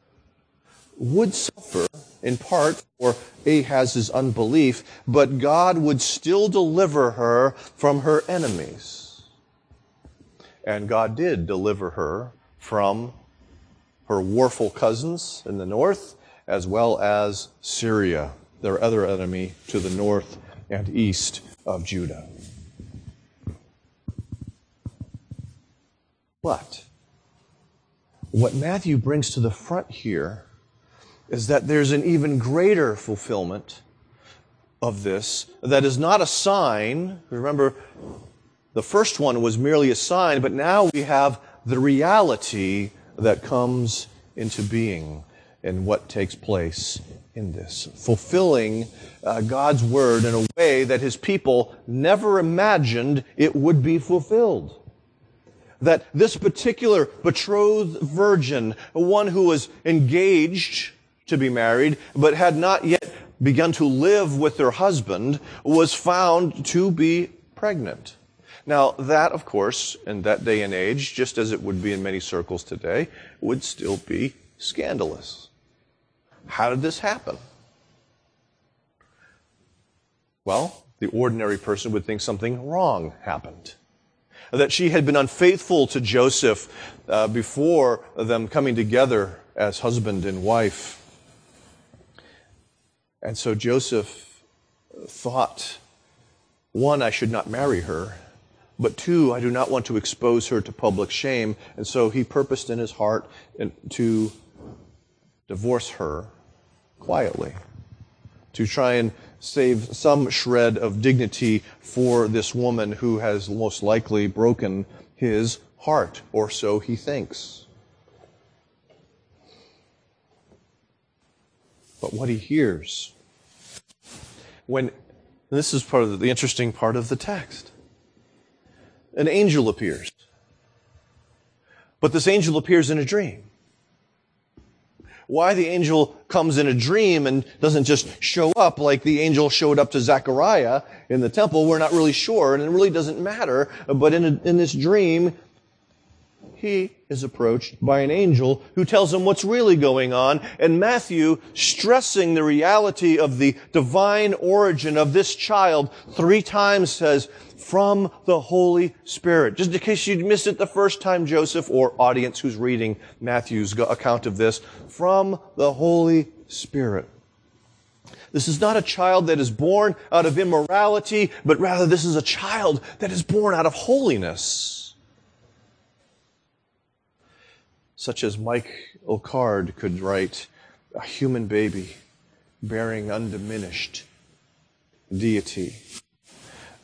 would 0.97 1.33
suffer 1.33 1.87
in 2.21 2.37
part 2.37 2.83
for 2.99 3.15
Ahaz's 3.45 4.09
unbelief, 4.09 4.83
but 5.07 5.39
God 5.39 5.77
would 5.77 6.01
still 6.01 6.47
deliver 6.47 7.11
her 7.11 7.51
from 7.75 8.01
her 8.01 8.23
enemies. 8.27 9.23
And 10.63 10.87
God 10.87 11.15
did 11.15 11.45
deliver 11.45 11.91
her 11.91 12.31
from 12.57 13.13
her 14.07 14.21
warful 14.21 14.69
cousins 14.69 15.43
in 15.45 15.57
the 15.57 15.65
north, 15.65 16.15
as 16.47 16.65
well 16.65 16.99
as 16.99 17.49
Syria, 17.61 18.31
their 18.61 18.81
other 18.81 19.05
enemy 19.05 19.53
to 19.67 19.79
the 19.79 19.89
north 19.89 20.37
and 20.69 20.89
east 20.95 21.41
of 21.65 21.83
Judah. 21.83 22.29
But 26.41 26.85
what 28.33 28.55
Matthew 28.55 28.97
brings 28.97 29.29
to 29.35 29.39
the 29.39 29.51
front 29.51 29.91
here 29.91 30.43
is 31.29 31.45
that 31.47 31.67
there's 31.67 31.91
an 31.91 32.03
even 32.03 32.39
greater 32.39 32.95
fulfillment 32.95 33.83
of 34.81 35.03
this 35.03 35.45
that 35.61 35.85
is 35.85 35.99
not 35.99 36.19
a 36.19 36.25
sign. 36.25 37.21
Remember, 37.29 37.75
the 38.73 38.81
first 38.81 39.19
one 39.19 39.43
was 39.43 39.59
merely 39.59 39.91
a 39.91 39.95
sign, 39.95 40.41
but 40.41 40.51
now 40.51 40.89
we 40.95 41.03
have 41.03 41.39
the 41.63 41.77
reality 41.77 42.89
that 43.19 43.43
comes 43.43 44.07
into 44.35 44.63
being 44.63 45.23
and 45.61 45.85
what 45.85 46.09
takes 46.09 46.33
place 46.33 46.99
in 47.35 47.51
this. 47.51 47.87
Fulfilling 47.93 48.87
uh, 49.23 49.41
God's 49.41 49.83
word 49.83 50.25
in 50.25 50.33
a 50.33 50.47
way 50.57 50.83
that 50.85 51.01
his 51.01 51.15
people 51.15 51.75
never 51.85 52.39
imagined 52.39 53.23
it 53.37 53.55
would 53.55 53.83
be 53.83 53.99
fulfilled 53.99 54.82
that 55.83 56.05
this 56.13 56.37
particular 56.37 57.05
betrothed 57.05 58.01
virgin, 58.01 58.75
one 58.93 59.27
who 59.27 59.43
was 59.43 59.69
engaged 59.85 60.91
to 61.27 61.37
be 61.37 61.49
married, 61.49 61.97
but 62.15 62.33
had 62.33 62.55
not 62.55 62.85
yet 62.85 63.13
begun 63.41 63.73
to 63.73 63.85
live 63.85 64.37
with 64.37 64.57
her 64.57 64.71
husband, 64.71 65.39
was 65.63 65.93
found 65.93 66.65
to 66.65 66.89
be 66.89 67.29
pregnant. 67.55 68.15
Now, 68.65 68.91
that, 68.91 69.33
of 69.33 69.43
course, 69.43 69.97
in 70.07 70.21
that 70.21 70.45
day 70.45 70.61
and 70.61 70.73
age, 70.73 71.13
just 71.13 71.37
as 71.37 71.51
it 71.51 71.61
would 71.61 71.83
be 71.83 71.91
in 71.91 72.01
many 72.01 72.21
circles 72.21 72.63
today, 72.63 73.09
would 73.41 73.61
still 73.61 73.97
be 73.97 74.35
scandalous. 74.57 75.49
How 76.45 76.69
did 76.69 76.81
this 76.81 76.99
happen? 76.99 77.37
Well, 80.45 80.85
the 80.99 81.07
ordinary 81.07 81.57
person 81.57 81.91
would 81.91 82.05
think 82.05 82.21
something 82.21 82.67
wrong 82.67 83.13
happened 83.23 83.75
that 84.53 84.71
she 84.71 84.89
had 84.89 85.03
been 85.05 85.15
unfaithful 85.15 85.87
to 85.87 85.99
Joseph 85.99 86.71
uh, 87.09 87.27
before 87.27 88.01
them 88.15 88.47
coming 88.47 88.75
together 88.75 89.39
as 89.55 89.79
husband 89.79 90.25
and 90.25 90.43
wife. 90.43 90.99
And 93.23 93.35
so 93.35 93.55
Joseph 93.55 94.43
thought, 95.07 95.79
one, 96.71 97.01
I 97.01 97.09
should 97.09 97.31
not 97.31 97.49
marry 97.49 97.81
her, 97.81 98.15
but 98.77 98.95
two, 98.95 99.33
I 99.33 99.39
do 99.39 99.49
not 99.49 99.71
want 99.71 99.87
to 99.87 99.97
expose 99.97 100.49
her 100.49 100.61
to 100.61 100.71
public 100.71 101.09
shame. 101.09 101.55
And 101.75 101.87
so 101.87 102.09
he 102.11 102.23
purposed 102.23 102.69
in 102.69 102.77
his 102.77 102.91
heart 102.91 103.27
to 103.91 104.31
divorce 105.47 105.89
her 105.91 106.27
quietly, 106.99 107.53
to 108.53 108.67
try 108.67 108.93
and 108.93 109.11
save 109.43 109.95
some 109.95 110.29
shred 110.29 110.77
of 110.77 111.01
dignity 111.01 111.63
for 111.81 112.27
this 112.27 112.55
woman 112.55 112.93
who 112.93 113.19
has 113.19 113.49
most 113.49 113.83
likely 113.83 114.25
broken 114.25 114.85
his 115.15 115.59
heart, 115.79 116.21
or 116.31 116.49
so 116.49 116.79
he 116.79 116.95
thinks. 116.95 117.65
But 122.01 122.13
what 122.13 122.29
he 122.29 122.37
hears, 122.37 123.13
when 124.65 124.91
this 125.49 125.73
is 125.73 125.83
part 125.83 126.03
of 126.03 126.19
the 126.19 126.29
interesting 126.29 126.71
part 126.71 126.95
of 126.95 127.09
the 127.09 127.15
text, 127.15 127.71
an 129.15 129.27
angel 129.27 129.67
appears. 129.67 130.11
But 131.99 132.13
this 132.13 132.27
angel 132.27 132.57
appears 132.57 132.89
in 132.89 132.97
a 132.97 133.05
dream. 133.05 133.43
Why 135.27 135.53
the 135.53 135.67
angel 135.67 136.15
comes 136.27 136.57
in 136.57 136.67
a 136.67 136.73
dream 136.73 137.27
and 137.27 137.45
doesn't 137.61 137.85
just 137.85 138.21
show 138.21 138.51
up 138.51 138.79
like 138.79 139.03
the 139.03 139.21
angel 139.21 139.49
showed 139.49 139.79
up 139.79 139.91
to 139.91 140.01
Zechariah 140.01 140.81
in 141.09 141.21
the 141.21 141.29
temple, 141.29 141.65
we're 141.67 141.79
not 141.79 141.91
really 141.91 142.11
sure, 142.11 142.53
and 142.55 142.63
it 142.63 142.69
really 142.69 142.89
doesn't 142.89 143.19
matter. 143.19 143.69
But 143.87 144.13
in, 144.13 144.25
a, 144.25 144.39
in 144.47 144.57
this 144.57 144.73
dream, 144.73 145.37
he 146.63 146.91
is 147.09 147.23
approached 147.23 147.75
by 147.81 147.99
an 147.99 148.09
angel 148.09 148.63
who 148.75 148.85
tells 148.85 149.13
him 149.13 149.25
what's 149.25 149.43
really 149.43 149.75
going 149.75 150.13
on. 150.13 150.39
And 150.57 150.79
Matthew, 150.79 151.41
stressing 151.53 152.35
the 152.35 152.43
reality 152.43 153.19
of 153.19 153.37
the 153.37 153.57
divine 153.73 154.33
origin 154.35 154.97
of 154.97 155.11
this 155.11 155.35
child, 155.35 155.93
three 156.11 156.41
times 156.41 156.89
says, 156.89 157.27
from 157.57 158.09
the 158.23 158.39
Holy 158.39 158.95
Spirit. 159.03 159.55
Just 159.55 159.73
in 159.73 159.79
case 159.79 160.07
you 160.07 160.23
missed 160.23 160.47
it 160.47 160.57
the 160.57 160.65
first 160.65 161.01
time, 161.01 161.25
Joseph, 161.25 161.69
or 161.69 161.93
audience 161.99 162.39
who's 162.39 162.55
reading 162.55 162.95
Matthew's 163.19 163.77
account 163.77 164.25
of 164.25 164.37
this, 164.37 164.61
from 164.87 165.41
the 165.57 165.73
Holy 165.73 166.29
Spirit. 166.47 167.09
This 168.31 168.47
is 168.47 168.61
not 168.61 168.77
a 168.77 168.81
child 168.81 169.27
that 169.27 169.41
is 169.41 169.51
born 169.51 169.97
out 170.13 170.25
of 170.25 170.39
immorality, 170.39 171.29
but 171.43 171.59
rather 171.59 171.85
this 171.85 172.05
is 172.05 172.15
a 172.15 172.21
child 172.21 172.79
that 172.99 173.11
is 173.11 173.21
born 173.21 173.53
out 173.53 173.65
of 173.65 173.73
holiness. 173.73 174.82
Such 178.03 178.25
as 178.25 178.37
Michael 178.37 179.19
Card 179.19 179.77
could 179.77 180.01
write, 180.01 180.47
a 180.93 181.01
human 181.01 181.47
baby 181.47 181.95
bearing 182.61 183.09
undiminished 183.09 184.03
deity 185.09 185.73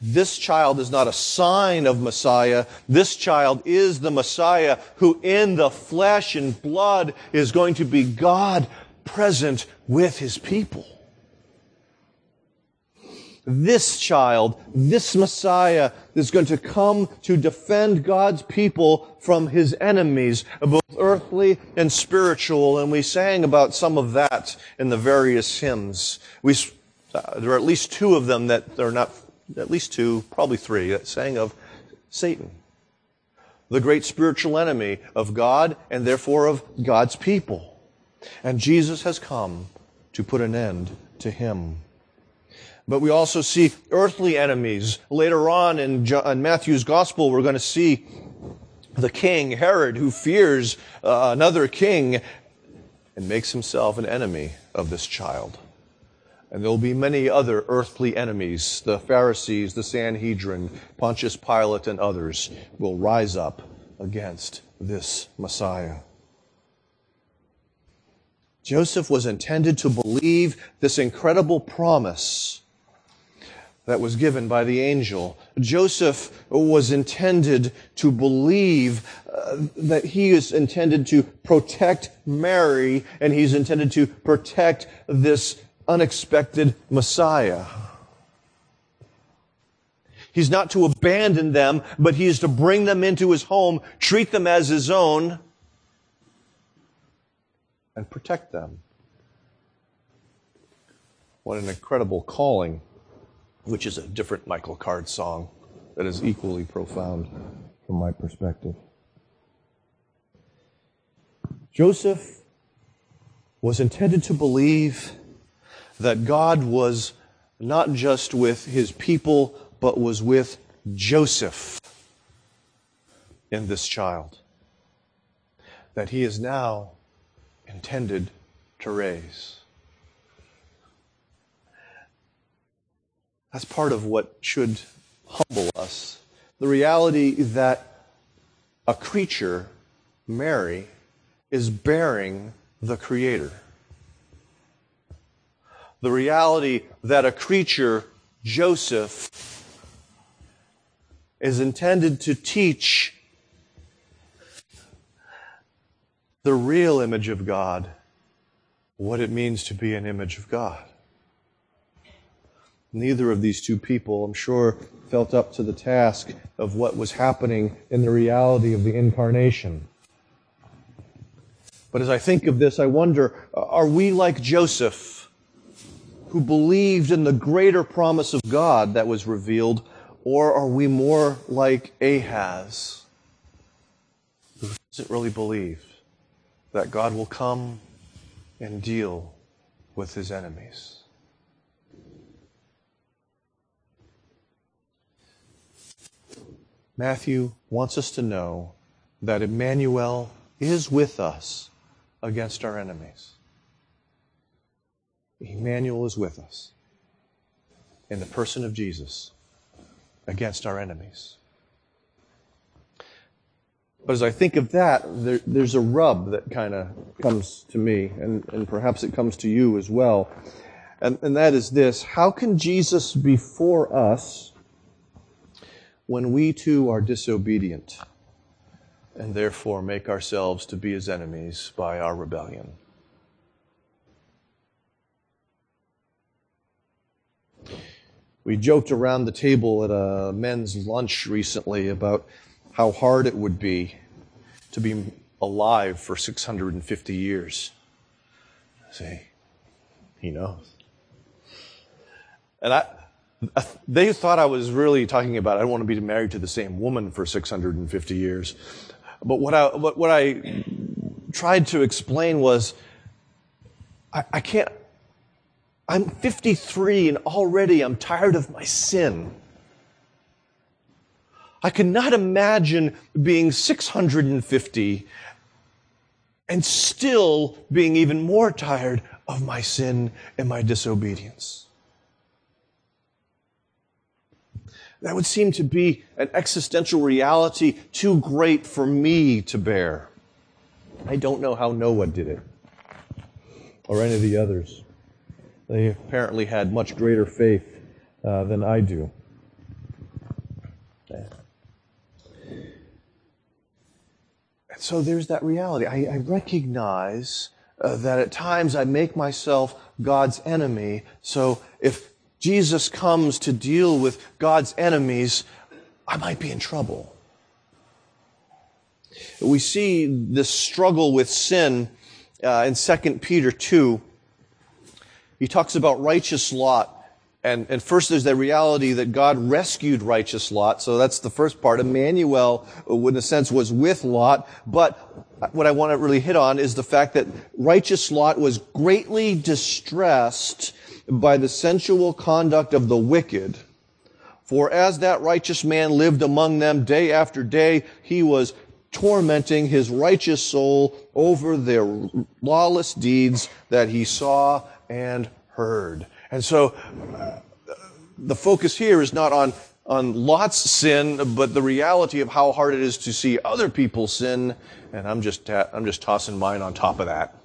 this 0.01 0.37
child 0.37 0.79
is 0.79 0.91
not 0.91 1.09
a 1.09 1.13
sign 1.13 1.85
of 1.85 2.01
Messiah. 2.01 2.65
This 2.87 3.17
child 3.17 3.61
is 3.65 3.99
the 3.99 4.11
Messiah 4.11 4.77
who 4.95 5.19
in 5.21 5.55
the 5.57 5.69
flesh 5.69 6.35
and 6.35 6.59
blood 6.61 7.13
is 7.33 7.51
going 7.51 7.73
to 7.75 7.85
be 7.85 8.03
God 8.03 8.67
present 9.03 9.65
with 9.87 10.17
his 10.19 10.37
people. 10.37 10.85
This 13.51 13.97
child, 13.97 14.61
this 14.75 15.15
Messiah 15.15 15.91
is 16.13 16.29
going 16.29 16.45
to 16.45 16.57
come 16.57 17.09
to 17.23 17.35
defend 17.35 18.03
God's 18.03 18.43
people 18.43 19.17
from 19.21 19.47
his 19.47 19.75
enemies, 19.81 20.45
both 20.61 20.83
earthly 20.99 21.57
and 21.75 21.91
spiritual. 21.91 22.77
And 22.77 22.91
we 22.91 23.01
sang 23.01 23.43
about 23.43 23.73
some 23.73 23.97
of 23.97 24.13
that 24.13 24.55
in 24.77 24.89
the 24.89 24.97
various 24.97 25.61
hymns. 25.61 26.19
We, 26.43 26.53
uh, 27.15 27.39
there 27.39 27.49
are 27.49 27.55
at 27.55 27.63
least 27.63 27.91
two 27.91 28.13
of 28.15 28.27
them 28.27 28.45
that 28.47 28.77
are 28.77 28.91
not 28.91 29.09
at 29.57 29.71
least 29.71 29.93
two, 29.93 30.23
probably 30.29 30.57
three, 30.57 30.91
that 30.91 31.07
sang 31.07 31.39
of 31.39 31.55
Satan, 32.11 32.51
the 33.69 33.81
great 33.81 34.05
spiritual 34.05 34.59
enemy 34.59 34.99
of 35.15 35.33
God 35.33 35.75
and 35.89 36.05
therefore 36.05 36.45
of 36.45 36.61
God's 36.83 37.15
people. 37.15 37.79
And 38.43 38.59
Jesus 38.59 39.01
has 39.01 39.17
come 39.17 39.69
to 40.13 40.23
put 40.23 40.39
an 40.39 40.53
end 40.53 40.95
to 41.17 41.31
him. 41.31 41.77
But 42.89 43.01
we 43.01 43.11
also 43.11 43.41
see 43.41 43.71
earthly 43.91 44.35
enemies. 44.35 44.97
Later 45.11 45.47
on 45.47 45.77
in, 45.77 46.11
in 46.11 46.41
Matthew's 46.41 46.83
gospel, 46.83 47.29
we're 47.29 47.43
going 47.43 47.53
to 47.53 47.59
see 47.59 48.07
the 48.93 49.11
king, 49.11 49.51
Herod, 49.51 49.95
who 49.95 50.09
fears 50.09 50.75
uh, 51.03 51.29
another 51.31 51.67
king 51.67 52.19
and 53.15 53.29
makes 53.29 53.51
himself 53.51 53.99
an 53.99 54.07
enemy 54.07 54.53
of 54.73 54.89
this 54.89 55.05
child. 55.05 55.59
And 56.49 56.63
there 56.63 56.69
will 56.71 56.79
be 56.79 56.95
many 56.95 57.29
other 57.29 57.63
earthly 57.67 58.17
enemies. 58.17 58.81
The 58.83 58.97
Pharisees, 58.97 59.75
the 59.75 59.83
Sanhedrin, 59.83 60.71
Pontius 60.97 61.37
Pilate, 61.37 61.85
and 61.85 61.99
others 61.99 62.49
will 62.79 62.97
rise 62.97 63.37
up 63.37 63.61
against 63.99 64.63
this 64.81 65.29
Messiah. 65.37 65.97
Joseph 68.63 69.11
was 69.11 69.27
intended 69.27 69.77
to 69.77 69.91
believe 69.91 70.57
this 70.79 70.97
incredible 70.97 71.59
promise 71.59 72.61
that 73.85 73.99
was 73.99 74.15
given 74.15 74.47
by 74.47 74.63
the 74.63 74.81
angel. 74.81 75.37
Joseph 75.59 76.45
was 76.49 76.91
intended 76.91 77.71
to 77.95 78.11
believe 78.11 79.07
uh, 79.33 79.57
that 79.75 80.05
he 80.05 80.29
is 80.29 80.51
intended 80.51 81.07
to 81.07 81.23
protect 81.23 82.11
Mary 82.25 83.03
and 83.19 83.33
he's 83.33 83.53
intended 83.53 83.91
to 83.93 84.05
protect 84.05 84.87
this 85.07 85.61
unexpected 85.87 86.75
Messiah. 86.89 87.65
He's 90.31 90.49
not 90.49 90.69
to 90.71 90.85
abandon 90.85 91.53
them, 91.53 91.81
but 91.97 92.15
he 92.15 92.27
is 92.27 92.39
to 92.39 92.47
bring 92.47 92.85
them 92.85 93.03
into 93.03 93.31
his 93.31 93.43
home, 93.43 93.81
treat 93.97 94.31
them 94.31 94.45
as 94.45 94.67
his 94.67 94.89
own, 94.89 95.39
and 97.95 98.09
protect 98.09 98.51
them. 98.51 98.79
What 101.43 101.57
an 101.57 101.67
incredible 101.67 102.21
calling, 102.21 102.81
which 103.63 103.85
is 103.85 103.97
a 103.97 104.07
different 104.07 104.47
Michael 104.47 104.75
Card 104.75 105.07
song 105.07 105.49
that 105.95 106.05
is 106.05 106.23
equally 106.23 106.63
profound 106.63 107.27
from 107.85 107.95
my 107.95 108.11
perspective. 108.11 108.75
Joseph 111.71 112.39
was 113.61 113.79
intended 113.79 114.23
to 114.23 114.33
believe 114.33 115.11
that 115.99 116.25
God 116.25 116.63
was 116.63 117.13
not 117.59 117.93
just 117.93 118.33
with 118.33 118.65
his 118.65 118.91
people, 118.91 119.53
but 119.79 119.99
was 119.99 120.23
with 120.23 120.57
Joseph 120.93 121.79
in 123.51 123.67
this 123.67 123.87
child 123.87 124.37
that 125.95 126.09
he 126.09 126.23
is 126.23 126.39
now 126.39 126.91
intended 127.67 128.31
to 128.79 128.91
raise. 128.91 129.58
That's 133.51 133.65
part 133.65 133.91
of 133.91 134.05
what 134.05 134.37
should 134.41 134.79
humble 135.27 135.69
us. 135.75 136.21
The 136.59 136.67
reality 136.67 137.31
that 137.31 138.05
a 138.87 138.93
creature, 138.93 139.67
Mary, 140.27 140.87
is 141.51 141.69
bearing 141.69 142.53
the 142.81 142.97
Creator 142.97 143.51
the 146.01 146.11
reality 146.11 146.83
that 147.03 147.25
a 147.25 147.31
creature, 147.31 148.05
Joseph, 148.43 149.65
is 151.39 151.59
intended 151.59 152.21
to 152.21 152.35
teach 152.35 153.13
the 156.43 156.53
real 156.53 156.99
image 156.99 157.27
of 157.27 157.45
God 157.45 157.89
what 158.97 159.19
it 159.19 159.29
means 159.29 159.63
to 159.65 159.73
be 159.73 159.93
an 159.93 160.05
image 160.05 160.37
of 160.37 160.49
God. 160.49 160.83
Neither 162.91 163.31
of 163.31 163.41
these 163.41 163.61
two 163.61 163.77
people, 163.77 164.23
I'm 164.23 164.33
sure, 164.33 164.77
felt 165.09 165.33
up 165.33 165.53
to 165.53 165.63
the 165.63 165.73
task 165.73 166.31
of 166.57 166.75
what 166.75 166.97
was 166.97 167.11
happening 167.11 167.75
in 167.89 168.01
the 168.01 168.09
reality 168.09 168.73
of 168.73 168.83
the 168.83 168.95
incarnation. 168.95 169.87
But 171.91 172.01
as 172.01 172.09
I 172.09 172.17
think 172.17 172.45
of 172.47 172.59
this, 172.59 172.79
I 172.79 172.85
wonder 172.85 173.33
are 173.53 173.87
we 173.87 174.11
like 174.11 174.41
Joseph? 174.41 175.19
who 176.29 176.41
believed 176.41 177.11
in 177.11 177.23
the 177.23 177.33
greater 177.33 177.83
promise 177.83 178.33
of 178.33 178.41
God 178.47 178.93
that 178.93 179.07
was 179.07 179.25
revealed, 179.25 179.81
or 180.23 180.53
are 180.53 180.67
we 180.67 180.87
more 180.87 181.37
like 181.47 181.91
Ahaz, 182.01 183.03
who 184.61 184.69
doesn't 184.91 185.09
really 185.09 185.31
believe 185.31 185.83
that 186.71 186.91
God 186.91 187.15
will 187.15 187.25
come 187.25 187.79
and 188.59 188.81
deal 188.81 189.33
with 189.95 190.13
his 190.13 190.31
enemies? 190.31 190.98
Matthew 196.99 197.53
wants 197.69 197.97
us 197.97 198.11
to 198.11 198.21
know 198.21 198.73
that 199.21 199.41
Immanuel 199.41 200.29
is 200.59 200.91
with 200.91 201.17
us 201.17 201.69
against 202.21 202.65
our 202.65 202.77
enemies. 202.77 203.35
Immanuel 205.39 206.05
is 206.05 206.17
with 206.17 206.37
us 206.39 206.71
in 208.09 208.19
the 208.19 208.25
person 208.25 208.65
of 208.65 208.73
Jesus 208.73 209.31
against 210.27 210.65
our 210.65 210.77
enemies. 210.77 211.37
But 214.05 214.11
as 214.11 214.21
I 214.21 214.31
think 214.31 214.57
of 214.57 214.71
that, 214.71 215.03
there, 215.23 215.39
there's 215.47 215.75
a 215.75 215.79
rub 215.79 216.31
that 216.31 216.51
kind 216.51 216.73
of 216.73 216.89
comes 217.21 217.63
to 217.69 217.77
me, 217.77 218.11
and, 218.19 218.43
and 218.49 218.67
perhaps 218.67 219.05
it 219.05 219.13
comes 219.13 219.37
to 219.37 219.47
you 219.47 219.77
as 219.77 219.89
well. 219.89 220.29
And, 220.99 221.17
and 221.21 221.37
that 221.37 221.53
is 221.53 221.69
this 221.69 222.03
How 222.03 222.29
can 222.29 222.57
Jesus 222.57 223.15
be 223.15 223.37
for 223.37 223.95
us 223.95 224.51
when 226.09 226.31
we 226.31 226.51
too 226.51 226.89
are 226.89 227.01
disobedient 227.01 227.99
and 229.13 229.35
therefore 229.35 229.79
make 229.79 230.09
ourselves 230.09 230.65
to 230.65 230.75
be 230.75 230.91
his 230.91 231.07
enemies 231.07 231.71
by 231.75 231.99
our 231.99 232.15
rebellion? 232.15 232.71
We 238.43 238.57
joked 238.57 238.91
around 238.91 239.25
the 239.25 239.31
table 239.31 239.83
at 239.83 239.91
a 239.91 240.33
men's 240.33 240.75
lunch 240.87 241.27
recently 241.27 241.89
about 241.89 242.27
how 242.71 242.91
hard 242.91 243.27
it 243.27 243.35
would 243.35 243.59
be 243.59 243.93
to 244.71 244.81
be 244.81 245.13
alive 245.39 245.99
for 245.99 246.15
650 246.15 247.15
years. 247.15 247.71
See, 248.89 249.21
he 250.17 250.31
knows. 250.31 250.71
And 252.63 252.73
I, 252.73 252.87
they 253.87 254.11
thought 254.11 254.39
I 254.39 254.45
was 254.45 254.71
really 254.71 255.05
talking 255.05 255.37
about 255.37 255.57
I 255.57 255.61
don't 255.61 255.69
want 255.69 255.81
to 255.81 255.85
be 255.85 255.99
married 255.99 256.31
to 256.31 256.39
the 256.39 256.47
same 256.47 256.79
woman 256.79 257.11
for 257.11 257.25
650 257.25 258.15
years. 258.15 258.55
But 259.23 259.35
what 259.35 259.53
I, 259.53 259.75
what, 259.75 259.97
what 259.97 260.11
I 260.11 260.63
tried 261.31 261.67
to 261.67 261.81
explain 261.81 262.39
was 262.39 262.73
I, 264.13 264.23
I 264.33 264.39
can't, 264.41 264.69
I'm 265.87 266.09
53 266.09 267.09
and 267.09 267.17
already 267.19 267.81
I'm 267.81 267.95
tired 267.95 268.35
of 268.35 268.49
my 268.49 268.63
sin. 268.63 269.33
I 271.61 271.69
cannot 271.69 272.13
imagine 272.13 272.95
being 273.21 273.51
650 273.51 275.07
and 276.47 276.65
still 276.65 277.57
being 277.71 277.95
even 277.95 278.21
more 278.21 278.51
tired 278.51 279.01
of 279.27 279.41
my 279.45 279.61
sin 279.61 280.11
and 280.37 280.47
my 280.47 280.61
disobedience. 280.61 281.67
That 285.01 285.15
would 285.15 285.25
seem 285.25 285.51
to 285.53 285.63
be 285.63 286.03
an 286.17 286.29
existential 286.33 287.01
reality 287.01 287.77
too 287.91 288.19
great 288.19 288.67
for 288.67 288.85
me 288.85 289.41
to 289.43 289.57
bear. 289.57 290.09
I 291.07 291.15
don't 291.15 291.39
know 291.39 291.55
how 291.55 291.71
Noah 291.71 292.07
did 292.07 292.27
it, 292.27 292.39
or 293.87 294.01
any 294.01 294.15
of 294.15 294.21
the 294.21 294.35
others. 294.37 294.83
They 295.69 295.87
apparently 295.87 296.45
had 296.45 296.73
much 296.73 296.95
greater 296.95 297.25
faith 297.25 297.63
uh, 298.23 298.43
than 298.43 298.63
I 298.63 298.81
do. 298.81 299.09
And 304.79 304.85
so 304.85 305.01
there's 305.01 305.27
that 305.27 305.43
reality. 305.43 305.85
I, 305.85 306.05
I 306.13 306.17
recognize 306.17 307.49
uh, 307.81 307.97
that 307.97 308.19
at 308.19 308.31
times 308.31 308.75
I 308.75 308.85
make 308.85 309.15
myself 309.15 309.77
God's 310.01 310.41
enemy. 310.45 311.03
So 311.21 311.61
if 311.81 312.08
Jesus 312.39 312.87
comes 312.87 313.39
to 313.39 313.53
deal 313.53 313.99
with 313.99 314.25
God's 314.39 314.73
enemies, 314.77 315.43
I 316.07 316.17
might 316.17 316.39
be 316.39 316.51
in 316.51 316.59
trouble. 316.59 317.15
We 319.41 319.59
see 319.59 320.05
this 320.07 320.49
struggle 320.49 321.13
with 321.13 321.29
sin 321.29 321.89
uh, 322.43 322.65
in 322.67 322.75
2 322.75 323.19
Peter 323.19 323.51
2. 323.51 324.01
He 325.39 325.47
talks 325.47 325.75
about 325.75 326.01
righteous 326.01 326.53
Lot. 326.53 326.95
And, 327.41 327.67
and 327.69 327.81
first 327.81 328.09
there's 328.09 328.25
the 328.25 328.35
reality 328.35 328.93
that 328.93 329.13
God 329.13 329.37
rescued 329.37 330.01
righteous 330.01 330.51
Lot. 330.51 330.81
So 330.81 330.97
that's 330.97 331.19
the 331.19 331.29
first 331.29 331.61
part. 331.61 331.79
Immanuel, 331.79 332.67
in 332.87 333.15
a 333.15 333.21
sense, 333.21 333.51
was 333.51 333.71
with 333.71 334.03
Lot. 334.03 334.47
But 334.67 335.53
what 335.53 335.65
I 335.65 335.71
want 335.71 335.91
to 335.91 335.97
really 335.97 336.19
hit 336.19 336.35
on 336.35 336.59
is 336.59 336.75
the 336.75 336.83
fact 336.83 337.13
that 337.13 337.27
righteous 337.57 338.11
Lot 338.11 338.39
was 338.39 338.57
greatly 338.73 339.35
distressed 339.35 340.73
by 341.09 341.37
the 341.37 341.49
sensual 341.49 342.13
conduct 342.13 342.73
of 342.73 342.87
the 342.87 342.97
wicked. 342.97 343.57
For 344.43 344.71
as 344.71 344.99
that 344.99 345.21
righteous 345.21 345.63
man 345.63 345.91
lived 345.91 346.21
among 346.21 346.59
them 346.59 346.83
day 346.83 347.11
after 347.11 347.43
day, 347.43 347.85
he 348.01 348.23
was 348.23 348.53
tormenting 348.91 349.67
his 349.67 349.89
righteous 349.89 350.41
soul 350.41 350.95
over 351.13 351.55
their 351.55 351.85
lawless 352.41 352.93
deeds 352.93 353.49
that 353.69 353.89
he 353.89 354.03
saw 354.03 354.63
and 354.89 355.29
heard. 355.49 356.07
And 356.31 356.43
so 356.43 356.69
uh, 357.15 357.41
the 358.17 358.35
focus 358.35 358.75
here 358.77 359.01
is 359.01 359.13
not 359.13 359.31
on, 359.31 359.53
on 359.85 360.13
Lot's 360.13 360.57
sin, 360.57 361.35
but 361.35 361.53
the 361.53 361.61
reality 361.61 362.19
of 362.21 362.29
how 362.29 362.51
hard 362.51 362.73
it 362.73 362.81
is 362.81 362.97
to 362.99 363.13
see 363.13 363.37
other 363.45 363.69
people 363.69 364.07
sin. 364.07 364.55
And 364.93 365.07
I'm 365.07 365.21
just, 365.21 365.49
I'm 365.49 365.85
just 365.85 366.01
tossing 366.01 366.39
mine 366.39 366.61
on 366.61 366.73
top 366.73 366.99
of 366.99 367.05
that. 367.05 367.38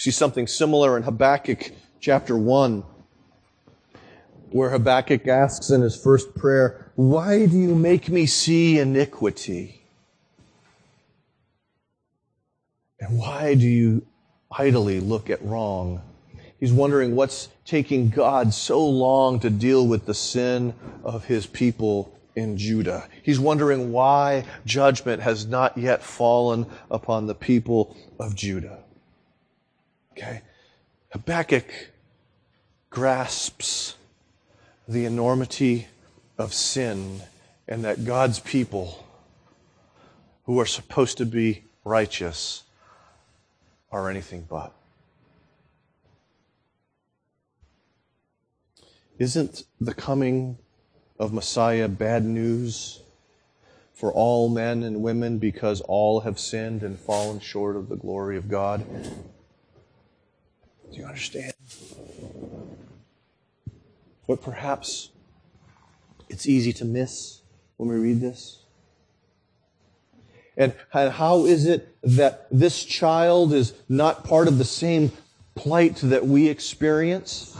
See 0.00 0.12
something 0.12 0.46
similar 0.46 0.96
in 0.96 1.02
Habakkuk 1.02 1.72
chapter 2.00 2.34
1, 2.34 2.84
where 4.48 4.70
Habakkuk 4.70 5.28
asks 5.28 5.68
in 5.68 5.82
his 5.82 5.94
first 5.94 6.34
prayer, 6.34 6.90
Why 6.94 7.44
do 7.44 7.58
you 7.58 7.74
make 7.74 8.08
me 8.08 8.24
see 8.24 8.78
iniquity? 8.78 9.82
And 12.98 13.18
why 13.18 13.54
do 13.54 13.66
you 13.66 14.06
idly 14.50 15.00
look 15.00 15.28
at 15.28 15.44
wrong? 15.44 16.00
He's 16.58 16.72
wondering 16.72 17.14
what's 17.14 17.50
taking 17.66 18.08
God 18.08 18.54
so 18.54 18.82
long 18.82 19.38
to 19.40 19.50
deal 19.50 19.86
with 19.86 20.06
the 20.06 20.14
sin 20.14 20.72
of 21.04 21.26
his 21.26 21.44
people 21.44 22.10
in 22.34 22.56
Judah. 22.56 23.06
He's 23.22 23.38
wondering 23.38 23.92
why 23.92 24.46
judgment 24.64 25.20
has 25.20 25.44
not 25.44 25.76
yet 25.76 26.02
fallen 26.02 26.64
upon 26.90 27.26
the 27.26 27.34
people 27.34 27.94
of 28.18 28.34
Judah. 28.34 28.78
Okay? 30.20 30.42
Habakkuk 31.12 31.64
grasps 32.90 33.94
the 34.86 35.04
enormity 35.04 35.86
of 36.36 36.52
sin 36.52 37.22
and 37.66 37.84
that 37.84 38.04
God's 38.04 38.40
people 38.40 39.06
who 40.44 40.58
are 40.60 40.66
supposed 40.66 41.16
to 41.18 41.26
be 41.26 41.64
righteous 41.84 42.64
are 43.92 44.10
anything 44.10 44.46
but. 44.48 44.74
Isn't 49.18 49.64
the 49.80 49.94
coming 49.94 50.58
of 51.18 51.32
Messiah 51.32 51.88
bad 51.88 52.24
news 52.24 53.02
for 53.92 54.12
all 54.12 54.48
men 54.48 54.82
and 54.82 55.02
women 55.02 55.38
because 55.38 55.80
all 55.82 56.20
have 56.20 56.38
sinned 56.38 56.82
and 56.82 56.98
fallen 56.98 57.38
short 57.38 57.76
of 57.76 57.88
the 57.88 57.96
glory 57.96 58.36
of 58.36 58.48
God? 58.48 58.84
Do 60.92 60.98
you 60.98 61.04
understand? 61.04 61.52
What 64.26 64.42
perhaps 64.42 65.10
it's 66.28 66.48
easy 66.48 66.72
to 66.74 66.84
miss 66.84 67.42
when 67.76 67.88
we 67.88 67.96
read 67.96 68.20
this? 68.20 68.58
And 70.56 70.74
how 70.90 71.46
is 71.46 71.66
it 71.66 71.96
that 72.02 72.46
this 72.50 72.84
child 72.84 73.52
is 73.52 73.72
not 73.88 74.24
part 74.24 74.46
of 74.46 74.58
the 74.58 74.64
same 74.64 75.12
plight 75.54 75.96
that 75.96 76.26
we 76.26 76.48
experience? 76.48 77.56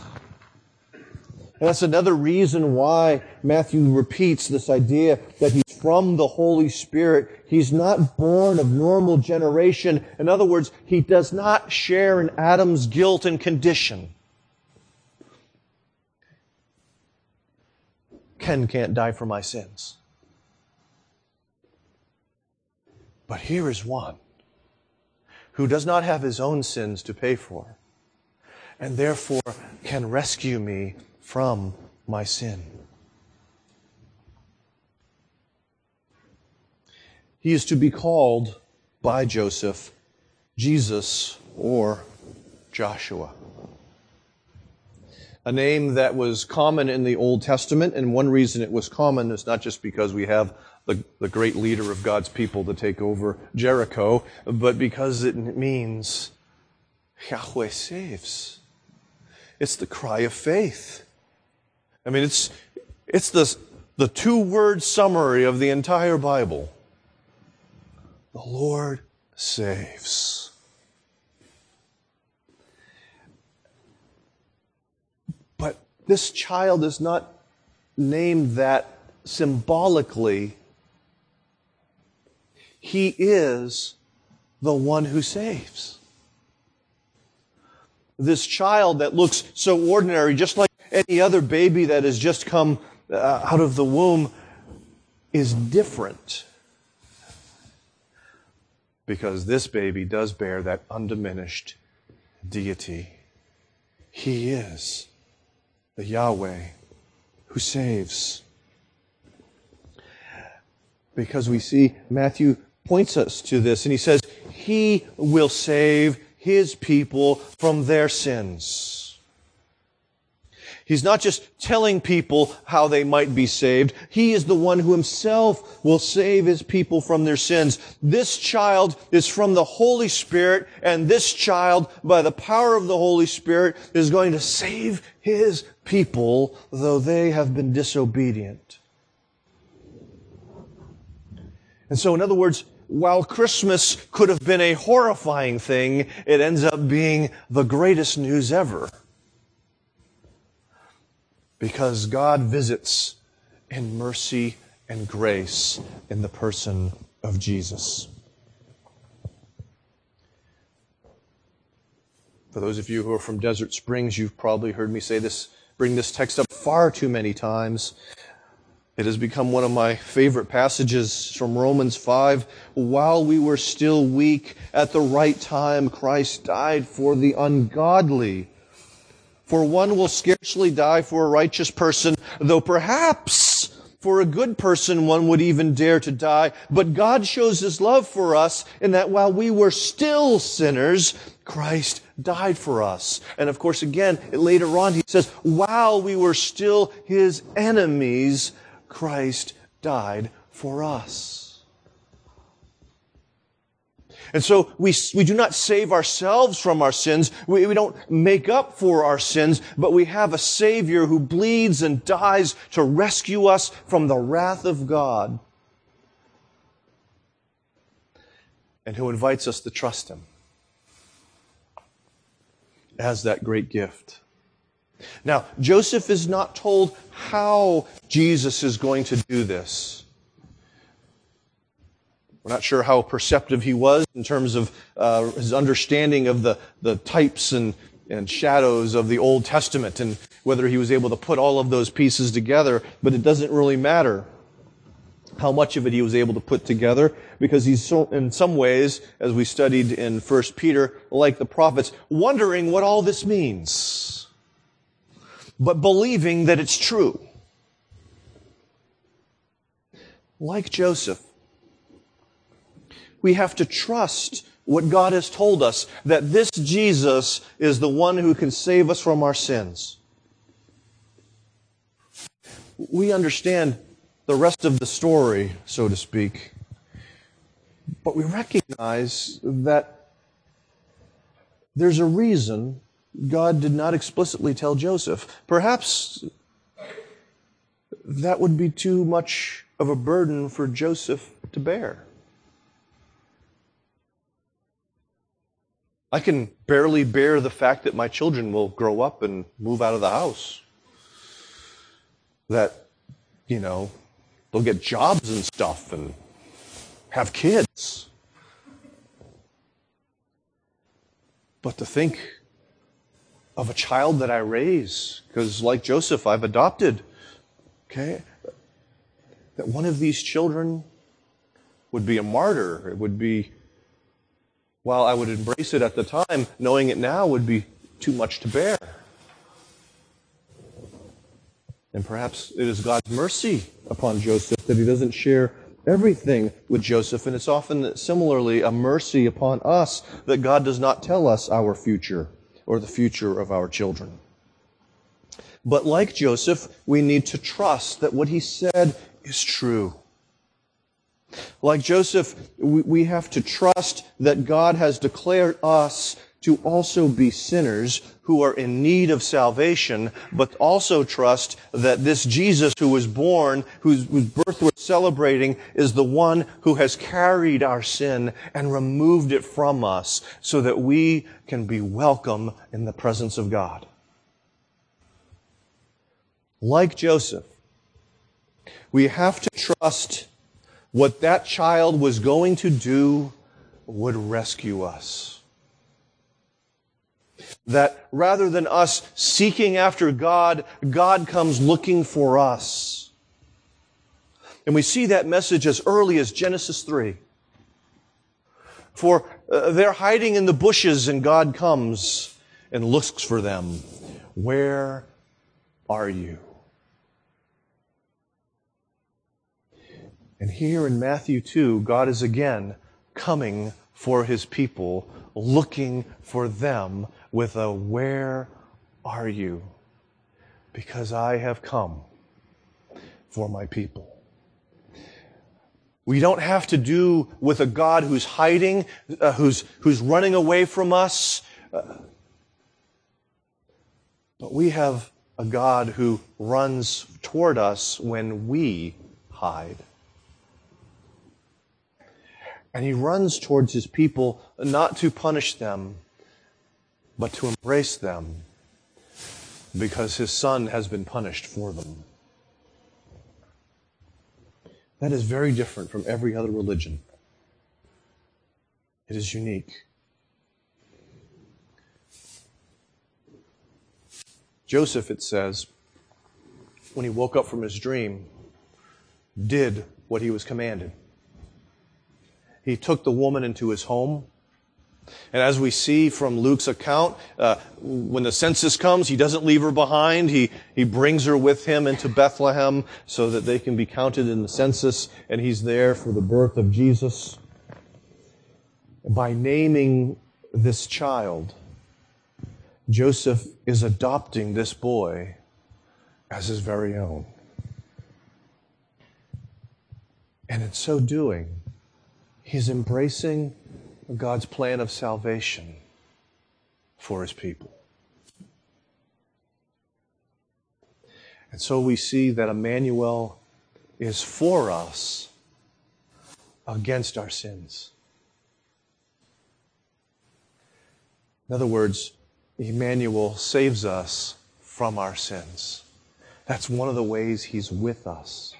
And 0.92 1.68
that's 1.68 1.82
another 1.82 2.14
reason 2.14 2.74
why 2.74 3.22
Matthew 3.42 3.92
repeats 3.92 4.48
this 4.48 4.68
idea 4.68 5.18
that 5.40 5.52
he's 5.52 5.69
from 5.80 6.16
the 6.16 6.26
Holy 6.26 6.68
Spirit. 6.68 7.44
He's 7.46 7.72
not 7.72 8.16
born 8.16 8.58
of 8.58 8.70
normal 8.70 9.16
generation. 9.16 10.04
In 10.18 10.28
other 10.28 10.44
words, 10.44 10.72
he 10.84 11.00
does 11.00 11.32
not 11.32 11.72
share 11.72 12.20
in 12.20 12.30
Adam's 12.38 12.86
guilt 12.86 13.24
and 13.24 13.40
condition. 13.40 14.14
Ken 18.38 18.66
can't 18.66 18.94
die 18.94 19.12
for 19.12 19.26
my 19.26 19.40
sins. 19.40 19.96
But 23.26 23.40
here 23.40 23.70
is 23.70 23.84
one 23.84 24.16
who 25.52 25.66
does 25.66 25.86
not 25.86 26.04
have 26.04 26.22
his 26.22 26.40
own 26.40 26.62
sins 26.62 27.02
to 27.04 27.14
pay 27.14 27.36
for 27.36 27.76
and 28.80 28.96
therefore 28.96 29.42
can 29.84 30.10
rescue 30.10 30.58
me 30.58 30.94
from 31.20 31.74
my 32.08 32.24
sin. 32.24 32.79
He 37.40 37.52
is 37.52 37.64
to 37.66 37.76
be 37.76 37.90
called 37.90 38.60
by 39.00 39.24
Joseph 39.24 39.92
Jesus 40.58 41.38
or 41.56 42.04
Joshua. 42.70 43.30
A 45.46 45.52
name 45.52 45.94
that 45.94 46.14
was 46.14 46.44
common 46.44 46.90
in 46.90 47.02
the 47.02 47.16
Old 47.16 47.40
Testament, 47.40 47.94
and 47.94 48.12
one 48.12 48.28
reason 48.28 48.60
it 48.60 48.70
was 48.70 48.90
common 48.90 49.30
is 49.30 49.46
not 49.46 49.62
just 49.62 49.80
because 49.80 50.12
we 50.12 50.26
have 50.26 50.52
the, 50.84 51.02
the 51.18 51.28
great 51.28 51.56
leader 51.56 51.90
of 51.90 52.02
God's 52.02 52.28
people 52.28 52.62
to 52.64 52.74
take 52.74 53.00
over 53.00 53.38
Jericho, 53.54 54.22
but 54.44 54.76
because 54.76 55.24
it 55.24 55.34
means 55.34 56.32
Yahweh 57.30 57.68
saves. 57.68 58.58
It's 59.58 59.76
the 59.76 59.86
cry 59.86 60.20
of 60.20 60.34
faith. 60.34 61.04
I 62.04 62.10
mean, 62.10 62.22
it's, 62.22 62.50
it's 63.06 63.30
the, 63.30 63.56
the 63.96 64.08
two 64.08 64.38
word 64.38 64.82
summary 64.82 65.44
of 65.44 65.58
the 65.58 65.70
entire 65.70 66.18
Bible. 66.18 66.70
The 68.32 68.40
Lord 68.40 69.00
saves. 69.34 70.52
But 75.58 75.78
this 76.06 76.30
child 76.30 76.84
is 76.84 77.00
not 77.00 77.32
named 77.96 78.52
that 78.52 78.98
symbolically. 79.24 80.56
He 82.78 83.14
is 83.18 83.94
the 84.62 84.74
one 84.74 85.04
who 85.06 85.22
saves. 85.22 85.98
This 88.18 88.46
child 88.46 89.00
that 89.00 89.14
looks 89.14 89.44
so 89.54 89.88
ordinary, 89.88 90.34
just 90.34 90.56
like 90.56 90.70
any 90.92 91.20
other 91.20 91.40
baby 91.40 91.86
that 91.86 92.04
has 92.04 92.18
just 92.18 92.46
come 92.46 92.78
uh, 93.10 93.48
out 93.50 93.60
of 93.60 93.76
the 93.76 93.84
womb 93.84 94.32
is 95.32 95.54
different. 95.54 96.44
Because 99.10 99.46
this 99.46 99.66
baby 99.66 100.04
does 100.04 100.32
bear 100.32 100.62
that 100.62 100.84
undiminished 100.88 101.74
deity. 102.48 103.08
He 104.08 104.52
is 104.52 105.08
the 105.96 106.04
Yahweh 106.04 106.60
who 107.46 107.58
saves. 107.58 108.42
Because 111.16 111.48
we 111.48 111.58
see 111.58 111.96
Matthew 112.08 112.56
points 112.84 113.16
us 113.16 113.42
to 113.42 113.58
this 113.58 113.84
and 113.84 113.90
he 113.90 113.98
says, 113.98 114.20
He 114.52 115.04
will 115.16 115.48
save 115.48 116.20
his 116.36 116.76
people 116.76 117.34
from 117.34 117.86
their 117.86 118.08
sins. 118.08 118.99
He's 120.90 121.04
not 121.04 121.20
just 121.20 121.56
telling 121.60 122.00
people 122.00 122.52
how 122.64 122.88
they 122.88 123.04
might 123.04 123.32
be 123.32 123.46
saved. 123.46 123.92
He 124.08 124.32
is 124.32 124.44
the 124.44 124.56
one 124.56 124.80
who 124.80 124.90
himself 124.90 125.84
will 125.84 126.00
save 126.00 126.46
his 126.46 126.64
people 126.64 127.00
from 127.00 127.24
their 127.24 127.36
sins. 127.36 127.78
This 128.02 128.36
child 128.36 128.96
is 129.12 129.28
from 129.28 129.54
the 129.54 129.62
Holy 129.62 130.08
Spirit, 130.08 130.66
and 130.82 131.06
this 131.06 131.32
child, 131.32 131.92
by 132.02 132.22
the 132.22 132.32
power 132.32 132.74
of 132.74 132.88
the 132.88 132.96
Holy 132.96 133.26
Spirit, 133.26 133.76
is 133.94 134.10
going 134.10 134.32
to 134.32 134.40
save 134.40 135.02
his 135.20 135.62
people, 135.84 136.58
though 136.72 136.98
they 136.98 137.30
have 137.30 137.54
been 137.54 137.72
disobedient. 137.72 138.80
And 141.88 141.96
so, 141.96 142.16
in 142.16 142.20
other 142.20 142.34
words, 142.34 142.64
while 142.88 143.22
Christmas 143.22 144.08
could 144.10 144.28
have 144.28 144.40
been 144.40 144.60
a 144.60 144.72
horrifying 144.72 145.60
thing, 145.60 146.08
it 146.26 146.40
ends 146.40 146.64
up 146.64 146.88
being 146.88 147.30
the 147.48 147.62
greatest 147.62 148.18
news 148.18 148.50
ever 148.50 148.90
because 151.60 152.06
God 152.06 152.40
visits 152.40 153.14
in 153.70 153.96
mercy 153.96 154.56
and 154.88 155.06
grace 155.06 155.78
in 156.08 156.22
the 156.22 156.28
person 156.28 156.90
of 157.22 157.38
Jesus. 157.38 158.08
For 162.50 162.58
those 162.58 162.78
of 162.78 162.88
you 162.88 163.04
who 163.04 163.12
are 163.12 163.20
from 163.20 163.38
Desert 163.38 163.72
Springs, 163.72 164.18
you've 164.18 164.36
probably 164.36 164.72
heard 164.72 164.90
me 164.90 164.98
say 164.98 165.20
this, 165.20 165.50
bring 165.78 165.94
this 165.94 166.10
text 166.10 166.40
up 166.40 166.52
far 166.52 166.90
too 166.90 167.08
many 167.08 167.32
times. 167.32 167.94
It 168.96 169.06
has 169.06 169.16
become 169.16 169.52
one 169.52 169.62
of 169.62 169.70
my 169.70 169.94
favorite 169.94 170.46
passages 170.46 171.30
from 171.36 171.56
Romans 171.56 171.96
5. 171.96 172.46
While 172.74 173.24
we 173.24 173.38
were 173.38 173.56
still 173.56 174.04
weak, 174.04 174.56
at 174.74 174.92
the 174.92 175.00
right 175.00 175.40
time, 175.40 175.88
Christ 175.88 176.44
died 176.44 176.88
for 176.88 177.14
the 177.14 177.34
ungodly. 177.34 178.48
For 179.50 179.64
one 179.64 179.96
will 179.96 180.06
scarcely 180.06 180.70
die 180.70 181.02
for 181.02 181.26
a 181.26 181.28
righteous 181.28 181.72
person, 181.72 182.14
though 182.38 182.60
perhaps 182.60 183.76
for 183.98 184.20
a 184.20 184.24
good 184.24 184.56
person 184.56 185.08
one 185.08 185.26
would 185.26 185.40
even 185.40 185.74
dare 185.74 185.98
to 185.98 186.12
die. 186.12 186.52
But 186.70 186.94
God 186.94 187.26
shows 187.26 187.58
his 187.58 187.80
love 187.80 188.06
for 188.06 188.36
us 188.36 188.64
in 188.80 188.92
that 188.92 189.10
while 189.10 189.32
we 189.32 189.50
were 189.50 189.72
still 189.72 190.38
sinners, 190.38 191.14
Christ 191.44 192.00
died 192.22 192.58
for 192.58 192.80
us. 192.80 193.20
And 193.38 193.50
of 193.50 193.58
course, 193.58 193.82
again, 193.82 194.20
later 194.30 194.78
on, 194.78 194.94
he 194.94 195.02
says, 195.08 195.28
while 195.42 196.00
we 196.00 196.14
were 196.14 196.34
still 196.34 196.92
his 197.04 197.42
enemies, 197.56 198.52
Christ 198.88 199.54
died 199.82 200.30
for 200.52 200.84
us. 200.84 201.49
And 204.32 204.42
so 204.44 204.72
we, 204.78 204.94
we 205.14 205.24
do 205.24 205.34
not 205.34 205.54
save 205.54 205.92
ourselves 205.92 206.58
from 206.58 206.82
our 206.82 206.92
sins. 206.92 207.30
We, 207.46 207.66
we 207.66 207.74
don't 207.74 207.96
make 208.10 208.48
up 208.48 208.74
for 208.74 209.04
our 209.04 209.18
sins, 209.18 209.62
but 209.76 209.92
we 209.92 210.04
have 210.06 210.32
a 210.32 210.38
Savior 210.38 211.06
who 211.06 211.18
bleeds 211.18 211.82
and 211.82 212.04
dies 212.04 212.54
to 212.72 212.82
rescue 212.82 213.46
us 213.46 213.70
from 213.86 214.06
the 214.06 214.18
wrath 214.18 214.64
of 214.64 214.86
God 214.86 215.38
and 218.86 218.96
who 218.96 219.10
invites 219.10 219.46
us 219.46 219.60
to 219.60 219.70
trust 219.70 220.08
Him 220.08 220.22
as 222.98 223.22
that 223.22 223.42
great 223.42 223.68
gift. 223.68 224.20
Now, 225.24 225.46
Joseph 225.58 226.10
is 226.10 226.28
not 226.28 226.54
told 226.54 226.96
how 227.10 227.86
Jesus 228.08 228.62
is 228.62 228.76
going 228.76 229.04
to 229.04 229.16
do 229.16 229.44
this. 229.44 230.04
We're 232.50 232.56
not 232.56 232.64
sure 232.64 232.82
how 232.82 233.02
perceptive 233.02 233.62
he 233.62 233.74
was 233.74 234.04
in 234.12 234.24
terms 234.24 234.56
of 234.56 234.76
uh, 234.96 235.30
his 235.30 235.52
understanding 235.52 236.26
of 236.26 236.42
the, 236.42 236.58
the 236.82 236.96
types 236.96 237.52
and, 237.52 237.74
and 238.08 238.28
shadows 238.28 238.96
of 238.96 239.06
the 239.06 239.18
Old 239.18 239.44
Testament 239.44 240.00
and 240.00 240.18
whether 240.42 240.66
he 240.66 240.76
was 240.76 240.90
able 240.90 241.10
to 241.10 241.16
put 241.16 241.38
all 241.38 241.60
of 241.60 241.70
those 241.70 241.90
pieces 241.90 242.32
together, 242.32 242.82
but 243.04 243.14
it 243.14 243.22
doesn't 243.22 243.52
really 243.52 243.76
matter 243.76 244.24
how 245.38 245.52
much 245.52 245.76
of 245.76 245.86
it 245.86 245.92
he 245.92 246.02
was 246.02 246.12
able 246.12 246.34
to 246.34 246.40
put 246.40 246.64
together 246.64 247.14
because 247.38 247.64
he's 247.64 247.84
so, 247.84 248.06
in 248.06 248.32
some 248.32 248.56
ways, 248.56 249.00
as 249.20 249.32
we 249.32 249.44
studied 249.44 249.92
in 249.92 250.18
1 250.18 250.42
Peter, 250.56 251.00
like 251.12 251.38
the 251.38 251.46
prophets, 251.46 251.92
wondering 252.08 252.72
what 252.72 252.82
all 252.82 253.00
this 253.00 253.24
means, 253.24 254.26
but 255.60 255.74
believing 255.74 256.46
that 256.46 256.58
it's 256.58 256.76
true. 256.76 257.20
Like 260.40 260.68
Joseph, 260.68 261.22
we 263.22 263.34
have 263.34 263.54
to 263.56 263.64
trust 263.64 264.46
what 264.64 264.88
God 264.88 265.12
has 265.12 265.28
told 265.28 265.62
us, 265.62 265.86
that 266.04 266.30
this 266.32 266.50
Jesus 266.50 267.40
is 267.58 267.80
the 267.80 267.88
one 267.88 268.16
who 268.18 268.34
can 268.34 268.50
save 268.50 268.88
us 268.88 269.00
from 269.00 269.22
our 269.22 269.34
sins. 269.34 269.96
We 272.78 273.12
understand 273.12 273.78
the 274.26 274.36
rest 274.36 274.64
of 274.64 274.78
the 274.78 274.86
story, 274.86 275.52
so 275.66 275.88
to 275.88 275.96
speak, 275.96 276.52
but 278.04 278.14
we 278.14 278.24
recognize 278.24 279.40
that 279.42 280.08
there's 281.74 281.98
a 281.98 282.04
reason 282.04 282.80
God 283.28 283.60
did 283.60 283.72
not 283.72 283.92
explicitly 283.92 284.54
tell 284.54 284.74
Joseph. 284.76 285.42
Perhaps 285.46 286.24
that 288.04 288.40
would 288.40 288.56
be 288.56 288.70
too 288.70 289.04
much 289.04 289.64
of 289.78 289.88
a 289.88 289.96
burden 289.96 290.48
for 290.48 290.66
Joseph 290.68 291.30
to 291.52 291.60
bear. 291.60 292.04
I 296.12 296.18
can 296.18 296.50
barely 296.66 297.04
bear 297.04 297.40
the 297.40 297.50
fact 297.50 297.84
that 297.84 297.94
my 297.94 298.08
children 298.08 298.52
will 298.52 298.68
grow 298.68 299.00
up 299.00 299.22
and 299.22 299.44
move 299.58 299.80
out 299.80 299.94
of 299.94 300.00
the 300.00 300.10
house. 300.10 300.60
That, 302.48 302.88
you 303.46 303.60
know, 303.60 303.92
they'll 304.50 304.62
get 304.62 304.82
jobs 304.82 305.30
and 305.30 305.44
stuff 305.44 305.92
and 305.92 306.12
have 307.10 307.32
kids. 307.32 308.08
But 311.62 311.78
to 311.78 311.86
think 311.86 312.18
of 313.56 313.70
a 313.70 313.74
child 313.74 314.18
that 314.20 314.30
I 314.30 314.38
raise, 314.38 315.20
because 315.28 315.62
like 315.62 315.84
Joseph, 315.84 316.26
I've 316.26 316.42
adopted, 316.42 317.02
okay, 317.88 318.22
that 319.56 319.68
one 319.68 319.84
of 319.84 320.00
these 320.00 320.22
children 320.22 320.82
would 321.92 322.06
be 322.06 322.18
a 322.18 322.22
martyr. 322.22 322.88
It 322.88 322.98
would 322.98 323.18
be 323.18 323.52
while 324.82 325.04
I 325.04 325.14
would 325.14 325.28
embrace 325.28 325.74
it 325.74 325.82
at 325.82 325.94
the 325.94 326.04
time, 326.04 326.46
knowing 326.58 326.88
it 326.88 326.98
now 326.98 327.26
would 327.26 327.46
be 327.46 327.66
too 327.98 328.12
much 328.12 328.40
to 328.40 328.48
bear. 328.48 328.78
And 331.92 332.04
perhaps 332.04 332.52
it 332.56 332.66
is 332.66 332.80
God's 332.80 333.10
mercy 333.10 333.64
upon 333.88 334.20
Joseph 334.20 334.64
that 334.66 334.76
he 334.76 334.86
doesn't 334.86 335.10
share 335.10 335.52
everything 335.86 336.52
with 336.68 336.82
Joseph. 336.82 337.26
And 337.26 337.34
it's 337.34 337.48
often 337.48 337.96
similarly 337.96 338.62
a 338.62 338.70
mercy 338.70 339.26
upon 339.26 339.60
us 339.64 340.02
that 340.26 340.38
God 340.38 340.64
does 340.64 340.78
not 340.78 341.02
tell 341.02 341.26
us 341.26 341.50
our 341.50 341.74
future 341.74 342.28
or 342.66 342.78
the 342.78 342.86
future 342.86 343.40
of 343.40 343.50
our 343.50 343.68
children. 343.68 344.18
But 345.64 345.84
like 345.84 346.14
Joseph, 346.14 346.68
we 346.86 347.02
need 347.02 347.26
to 347.26 347.38
trust 347.38 348.00
that 348.00 348.14
what 348.14 348.28
he 348.28 348.40
said 348.40 348.96
is 349.24 349.42
true. 349.42 349.94
Like 351.62 351.82
Joseph, 351.82 352.34
we 352.58 353.04
have 353.04 353.30
to 353.30 353.40
trust 353.40 354.04
that 354.18 354.44
God 354.44 354.76
has 354.76 354.98
declared 354.98 355.58
us 355.62 356.16
to 356.42 356.56
also 356.64 357.06
be 357.06 357.30
sinners 357.30 358.00
who 358.22 358.42
are 358.42 358.54
in 358.54 358.82
need 358.82 359.10
of 359.10 359.22
salvation, 359.22 360.10
but 360.32 360.54
also 360.56 361.04
trust 361.04 361.58
that 361.72 362.02
this 362.02 362.24
Jesus 362.24 362.72
who 362.78 362.88
was 362.88 363.06
born, 363.06 363.64
whose, 363.80 364.06
whose 364.06 364.24
birth 364.24 364.62
we're 364.62 364.70
celebrating, 364.74 365.56
is 365.74 365.92
the 365.92 366.04
one 366.04 366.46
who 366.62 366.76
has 366.76 366.96
carried 366.96 367.62
our 367.62 367.82
sin 367.82 368.32
and 368.54 368.72
removed 368.72 369.32
it 369.32 369.44
from 369.44 369.84
us 369.84 370.22
so 370.40 370.62
that 370.62 370.78
we 370.78 371.26
can 371.46 371.66
be 371.66 371.80
welcome 371.80 372.52
in 372.72 372.84
the 372.84 372.92
presence 372.92 373.36
of 373.36 373.50
God. 373.50 373.86
Like 376.62 376.94
Joseph, 376.94 377.44
we 378.92 379.08
have 379.08 379.40
to 379.40 379.50
trust 379.50 380.26
what 380.92 381.20
that 381.20 381.44
child 381.44 382.00
was 382.00 382.18
going 382.18 382.56
to 382.56 382.70
do 382.70 383.32
would 383.86 384.16
rescue 384.16 384.82
us. 384.82 385.40
That 387.66 388.08
rather 388.12 388.50
than 388.50 388.66
us 388.66 389.08
seeking 389.14 389.76
after 389.76 390.12
God, 390.12 390.64
God 390.88 391.26
comes 391.26 391.60
looking 391.60 392.04
for 392.04 392.38
us. 392.38 393.10
And 394.66 394.74
we 394.74 394.82
see 394.82 395.06
that 395.06 395.26
message 395.26 395.66
as 395.66 395.80
early 395.86 396.18
as 396.18 396.32
Genesis 396.32 396.82
3. 396.82 397.16
For 398.92 399.24
uh, 399.50 399.70
they're 399.70 399.92
hiding 399.92 400.34
in 400.34 400.46
the 400.46 400.52
bushes 400.52 401.08
and 401.08 401.22
God 401.22 401.54
comes 401.54 402.36
and 402.70 402.84
looks 402.84 403.22
for 403.22 403.40
them. 403.40 403.80
Where 404.34 405.04
are 405.88 406.08
you? 406.08 406.38
And 410.40 410.50
here 410.50 410.86
in 410.86 410.98
Matthew 410.98 411.42
2, 411.42 411.80
God 411.82 412.08
is 412.08 412.22
again 412.22 412.74
coming 413.12 413.74
for 413.92 414.24
his 414.24 414.46
people, 414.46 415.06
looking 415.34 416.06
for 416.22 416.48
them 416.48 417.06
with 417.30 417.56
a 417.56 417.70
where 417.70 418.48
are 419.04 419.28
you? 419.28 419.62
Because 420.72 421.12
I 421.12 421.36
have 421.36 421.60
come 421.60 422.00
for 423.28 423.50
my 423.50 423.66
people. 423.66 424.16
We 426.06 426.20
don't 426.20 426.40
have 426.40 426.66
to 426.68 426.78
do 426.78 427.28
with 427.40 427.60
a 427.60 427.66
God 427.66 428.04
who's 428.04 428.24
hiding, 428.24 428.86
uh, 429.20 429.32
who's, 429.32 429.64
who's 429.80 430.00
running 430.00 430.34
away 430.34 430.64
from 430.64 430.94
us. 430.94 431.42
Uh, 431.70 431.98
but 434.38 434.54
we 434.54 434.70
have 434.70 435.10
a 435.38 435.44
God 435.44 435.88
who 435.88 436.18
runs 436.38 437.06
toward 437.20 437.58
us 437.58 438.00
when 438.00 438.48
we 438.48 438.94
hide. 439.28 439.76
And 442.72 442.84
he 442.84 442.92
runs 442.92 443.38
towards 443.38 443.72
his 443.72 443.86
people 443.86 444.40
not 444.58 444.96
to 444.98 445.10
punish 445.10 445.54
them, 445.54 445.96
but 447.18 447.32
to 447.34 447.48
embrace 447.48 447.96
them 447.96 448.44
because 449.76 450.16
his 450.16 450.30
son 450.30 450.68
has 450.68 450.88
been 450.88 451.04
punished 451.04 451.46
for 451.46 451.72
them. 451.72 452.04
That 455.00 455.12
is 455.12 455.22
very 455.22 455.52
different 455.52 455.90
from 455.90 456.04
every 456.06 456.34
other 456.34 456.50
religion. 456.50 457.00
It 459.08 459.16
is 459.16 459.34
unique. 459.34 459.84
Joseph, 464.66 465.10
it 465.10 465.22
says, 465.22 465.66
when 466.94 467.04
he 467.04 467.10
woke 467.10 467.34
up 467.34 467.46
from 467.46 467.62
his 467.62 467.76
dream, 467.78 468.26
did 469.46 469.84
what 470.06 470.22
he 470.22 470.30
was 470.30 470.44
commanded. 470.44 470.92
He 472.64 472.76
took 472.76 473.04
the 473.04 473.12
woman 473.12 473.44
into 473.44 473.70
his 473.70 473.84
home. 473.84 474.24
And 475.32 475.42
as 475.42 475.58
we 475.58 475.70
see 475.70 476.08
from 476.08 476.38
Luke's 476.38 476.68
account, 476.68 477.16
uh, 477.38 477.56
when 477.80 478.22
the 478.22 478.32
census 478.32 478.76
comes, 478.76 479.08
he 479.08 479.16
doesn't 479.16 479.44
leave 479.44 479.62
her 479.62 479.72
behind. 479.72 480.30
He, 480.30 480.50
he 480.74 480.84
brings 480.84 481.24
her 481.24 481.36
with 481.36 481.64
him 481.64 481.86
into 481.86 482.08
Bethlehem 482.08 482.84
so 483.06 483.30
that 483.30 483.40
they 483.40 483.58
can 483.58 483.76
be 483.76 483.86
counted 483.86 484.28
in 484.28 484.42
the 484.42 484.48
census, 484.48 485.08
and 485.28 485.40
he's 485.40 485.62
there 485.62 485.94
for 485.94 486.12
the 486.12 486.20
birth 486.20 486.56
of 486.56 486.70
Jesus. 486.70 487.38
By 489.04 489.32
naming 489.32 490.16
this 490.52 490.86
child, 490.86 491.54
Joseph 492.88 493.46
is 493.66 493.82
adopting 493.82 494.54
this 494.54 494.74
boy 494.74 495.36
as 496.30 496.48
his 496.48 496.60
very 496.60 496.96
own. 496.96 497.24
And 500.48 500.62
in 500.62 500.72
so 500.72 500.98
doing, 500.98 501.60
he's 502.50 502.68
embracing 502.68 503.54
God's 504.16 504.44
plan 504.44 504.80
of 504.80 504.90
salvation 504.90 505.76
for 506.98 507.22
his 507.22 507.32
people. 507.32 507.70
And 511.52 511.60
so 511.60 511.78
we 511.78 511.94
see 511.94 512.32
that 512.32 512.48
Immanuel 512.48 513.38
is 514.00 514.20
for 514.20 514.68
us 514.68 515.28
against 516.66 517.16
our 517.16 517.30
sins. 517.30 517.92
In 521.48 521.54
other 521.54 521.66
words, 521.66 522.10
Immanuel 522.58 523.36
saves 523.36 523.84
us 523.84 524.34
from 524.60 524.98
our 524.98 525.14
sins. 525.14 525.84
That's 526.46 526.68
one 526.68 526.88
of 526.88 526.96
the 526.96 527.04
ways 527.04 527.44
he's 527.44 527.70
with 527.70 528.08
us. 528.08 528.56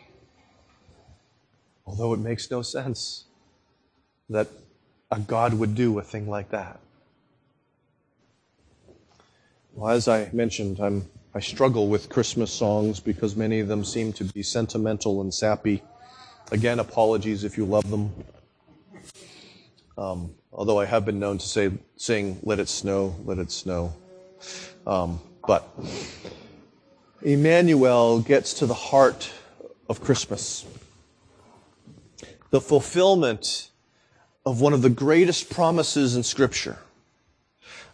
Although 1.85 2.15
it 2.15 2.21
makes 2.21 2.53
no 2.53 2.63
sense 2.63 3.25
that 4.31 4.49
a 5.11 5.19
God 5.19 5.55
would 5.55 5.75
do 5.75 5.99
a 5.99 6.03
thing 6.03 6.29
like 6.29 6.51
that. 6.51 6.79
Well, 9.75 9.91
as 9.91 10.09
I 10.09 10.31
mentioned, 10.33 10.81
I'm, 10.81 11.05
I 11.35 11.41
struggle 11.41 11.89
with 11.89 12.09
Christmas 12.09 12.53
songs 12.53 13.01
because 13.01 13.37
many 13.37 13.61
of 13.61 13.69
them 13.69 13.85
seem 13.85 14.13
to 14.15 14.25
be 14.25 14.43
sentimental 14.43 15.21
and 15.21 15.33
sappy. 15.33 15.83
Again, 16.53 16.79
apologies 16.79 17.45
if 17.45 17.57
you 17.57 17.65
love 17.65 17.89
them. 17.91 18.13
Um, 19.99 20.35
although 20.53 20.79
I 20.79 20.87
have 20.87 21.05
been 21.05 21.19
known 21.19 21.39
to 21.39 21.47
say, 21.47 21.71
sing, 21.97 22.39
Let 22.43 22.59
It 22.59 22.69
Snow, 22.69 23.15
Let 23.25 23.39
It 23.39 23.51
Snow. 23.51 23.95
Um, 24.87 25.21
but 25.47 25.69
Immanuel 27.23 28.21
gets 28.21 28.55
to 28.55 28.67
the 28.67 28.75
heart 28.75 29.31
of 29.89 30.01
Christmas. 30.01 30.65
The 32.51 32.61
fulfillment 32.61 33.70
of 34.45 34.61
one 34.61 34.73
of 34.73 34.83
the 34.83 34.91
greatest 34.91 35.51
promises 35.51 36.17
in 36.17 36.23
Scripture 36.23 36.79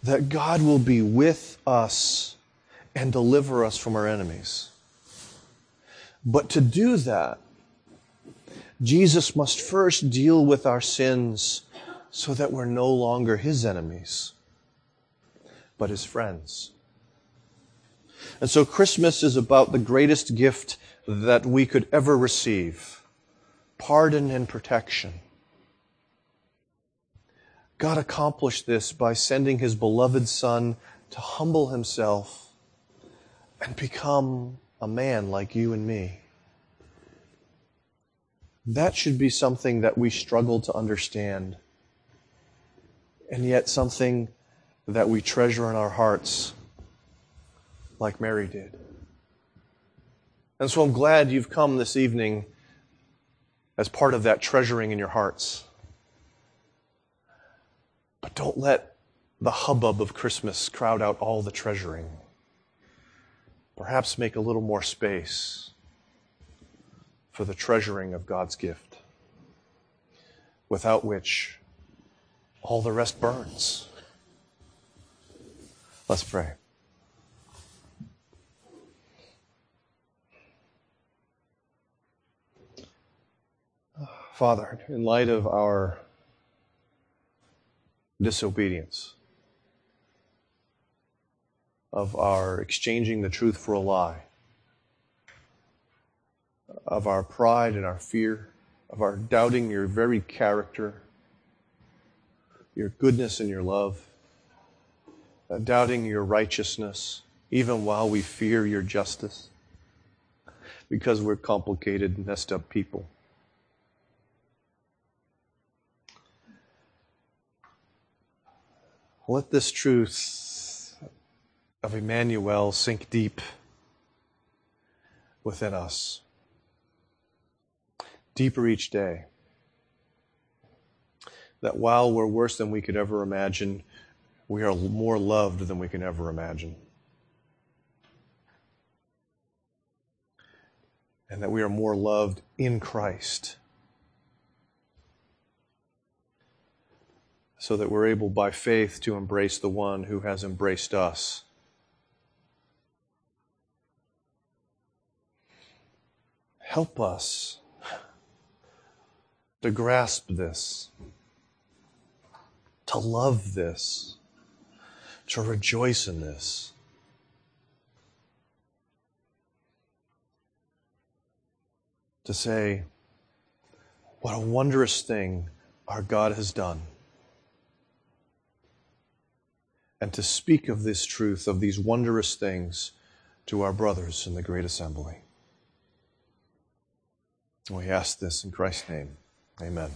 that 0.03 0.29
God 0.29 0.63
will 0.63 0.79
be 0.79 1.03
with 1.03 1.59
us 1.67 2.37
and 2.95 3.13
deliver 3.13 3.65
us 3.65 3.77
from 3.77 3.97
our 3.97 4.07
enemies. 4.07 4.71
But 6.25 6.49
to 6.51 6.61
do 6.61 6.97
that, 6.99 7.39
Jesus 8.83 9.35
must 9.35 9.61
first 9.61 10.11
deal 10.11 10.45
with 10.45 10.67
our 10.67 10.81
sins 10.81 11.63
so 12.11 12.35
that 12.35 12.53
we're 12.53 12.65
no 12.65 12.89
longer 12.89 13.37
his 13.37 13.65
enemies, 13.65 14.33
but 15.79 15.91
his 15.91 16.05
friends. 16.05 16.73
And 18.41 18.51
so 18.51 18.65
Christmas 18.65 19.23
is 19.23 19.37
about 19.37 19.73
the 19.73 19.79
greatest 19.79 20.35
gift 20.35 20.77
that 21.07 21.47
we 21.47 21.67
could 21.67 21.89
ever 21.93 22.17
receive 22.17 23.03
pardon 23.79 24.31
and 24.31 24.49
protection. 24.49 25.13
God 27.79 27.99
accomplished 27.99 28.67
this 28.67 28.93
by 28.93 29.13
sending 29.13 29.59
his 29.59 29.75
beloved 29.75 30.29
Son 30.29 30.77
to 31.11 31.21
humble 31.21 31.69
himself 31.69 32.53
and 33.61 33.77
become 33.77 34.59
a 34.81 34.89
man 34.89 35.31
like 35.31 35.55
you 35.55 35.73
and 35.73 35.87
me. 35.87 36.21
That 38.67 38.97
should 38.97 39.19
be 39.19 39.29
something 39.29 39.83
that 39.83 39.97
we 39.97 40.11
struggle 40.11 40.61
to 40.63 40.75
understand, 40.75 41.57
and 43.31 43.45
yet 43.45 43.69
something 43.69 44.29
that 44.89 45.09
we 45.09 45.21
treasure 45.21 45.71
in 45.71 45.77
our 45.77 45.91
hearts 45.91 46.55
like 47.99 48.21
Mary 48.21 48.47
did. 48.47 48.77
And 50.59 50.71
so 50.71 50.83
I'm 50.83 50.93
glad 50.93 51.31
you've 51.31 51.51
come 51.51 51.77
this 51.77 51.97
evening 51.97 52.47
as 53.77 53.89
part 53.89 54.15
of 54.15 54.23
that 54.23 54.41
treasuring 54.41 54.91
in 54.91 54.99
your 54.99 55.09
hearts. 55.09 55.66
But 58.27 58.35
don't 58.35 58.59
let 58.59 58.97
the 59.41 59.53
hubbub 59.53 60.03
of 60.03 60.13
Christmas 60.13 60.69
crowd 60.69 61.01
out 61.01 61.17
all 61.21 61.43
the 61.43 61.53
treasuring. 61.53 62.11
Perhaps 63.77 64.19
make 64.19 64.35
a 64.35 64.41
little 64.41 64.61
more 64.61 64.83
space 64.83 65.71
for 67.31 67.45
the 67.45 67.55
treasuring 67.55 68.15
of 68.15 68.27
God's 68.27 68.57
gift, 68.57 68.97
without 70.69 71.05
which 71.05 71.61
all 72.63 72.83
the 72.83 72.91
rest 72.91 73.21
burns. 73.21 73.87
Let's 76.09 76.25
pray. 76.25 76.55
Father, 84.35 84.81
in 84.89 85.05
light 85.05 85.29
of 85.29 85.47
our 85.47 86.01
disobedience, 88.21 89.15
of 91.93 92.17
our 92.17 92.61
exchanging 92.61 93.23
the 93.23 93.31
truth 93.31 93.57
for 93.57 93.73
a 93.73 93.79
lie, 93.79 94.23
of 96.87 97.07
our 97.07 97.23
pride 97.23 97.75
and 97.75 97.85
our 97.85 97.99
fear, 97.99 98.49
of 98.91 99.03
our 99.03 99.17
doubting 99.17 99.71
your 99.71 99.87
very 99.87 100.21
character, 100.21 101.03
your 102.75 102.91
goodness 102.91 103.41
and 103.41 103.49
your 103.49 103.63
love, 103.63 104.07
uh, 105.51 105.59
doubting 105.59 106.05
your 106.05 106.25
righteousness, 106.25 107.23
even 107.51 107.85
while 107.85 108.09
we 108.09 108.21
fear 108.21 108.67
your 108.67 108.83
justice, 108.83 109.49
because 110.89 111.23
we're 111.23 111.37
complicated, 111.37 112.27
messed 112.27 112.53
up 112.53 112.69
people. 112.69 113.09
Let 119.29 119.51
this 119.51 119.73
truth 119.73 120.95
of 121.83 121.97
Immanuel 121.97 122.71
sink 122.71 123.11
deep 123.11 123.41
within 125.43 125.75
us, 125.75 126.21
deeper 128.37 128.69
each 128.69 128.91
day. 128.91 129.25
That 131.61 131.77
while 131.77 132.13
we're 132.13 132.27
worse 132.27 132.57
than 132.57 132.71
we 132.71 132.81
could 132.81 132.97
ever 132.97 133.23
imagine, 133.23 133.83
we 134.47 134.63
are 134.63 134.75
more 134.77 135.19
loved 135.19 135.67
than 135.67 135.81
we 135.81 135.89
can 135.89 136.05
ever 136.05 136.31
imagine. 136.31 136.77
And 141.29 141.43
that 141.43 141.51
we 141.51 141.63
are 141.63 141.69
more 141.69 141.97
loved 141.97 142.43
in 142.59 142.79
Christ 142.79 143.57
so 147.59 147.77
that 147.77 147.91
we're 147.91 148.07
able 148.07 148.29
by 148.29 148.51
faith 148.51 149.01
to 149.01 149.17
embrace 149.17 149.59
the 149.59 149.69
one 149.69 150.05
who 150.05 150.21
has 150.21 150.45
embraced 150.45 150.93
us. 150.93 151.45
Help 156.59 157.01
us 157.01 157.61
to 159.63 159.71
grasp 159.71 160.29
this, 160.29 160.91
to 162.85 162.99
love 162.99 163.55
this, 163.55 164.17
to 165.29 165.41
rejoice 165.41 166.07
in 166.07 166.21
this. 166.21 166.73
To 172.25 172.35
say, 172.35 172.83
what 174.21 174.35
a 174.35 174.41
wondrous 174.41 175.01
thing 175.01 175.49
our 175.89 176.03
God 176.03 176.33
has 176.33 176.53
done 176.53 176.83
and 180.01 180.13
to 180.13 180.23
speak 180.23 180.69
of 180.69 180.83
this 180.83 181.05
truth, 181.05 181.49
of 181.49 181.61
these 181.61 181.79
wondrous 181.79 182.35
things, 182.35 182.93
to 183.47 183.63
our 183.63 183.73
brothers 183.73 184.27
in 184.27 184.35
the 184.35 184.43
great 184.43 184.65
assembly. 184.65 185.19
We 187.71 187.89
ask 187.89 188.19
this 188.19 188.45
in 188.45 188.51
Christ's 188.51 188.89
name. 188.89 189.17
Amen. 189.61 189.91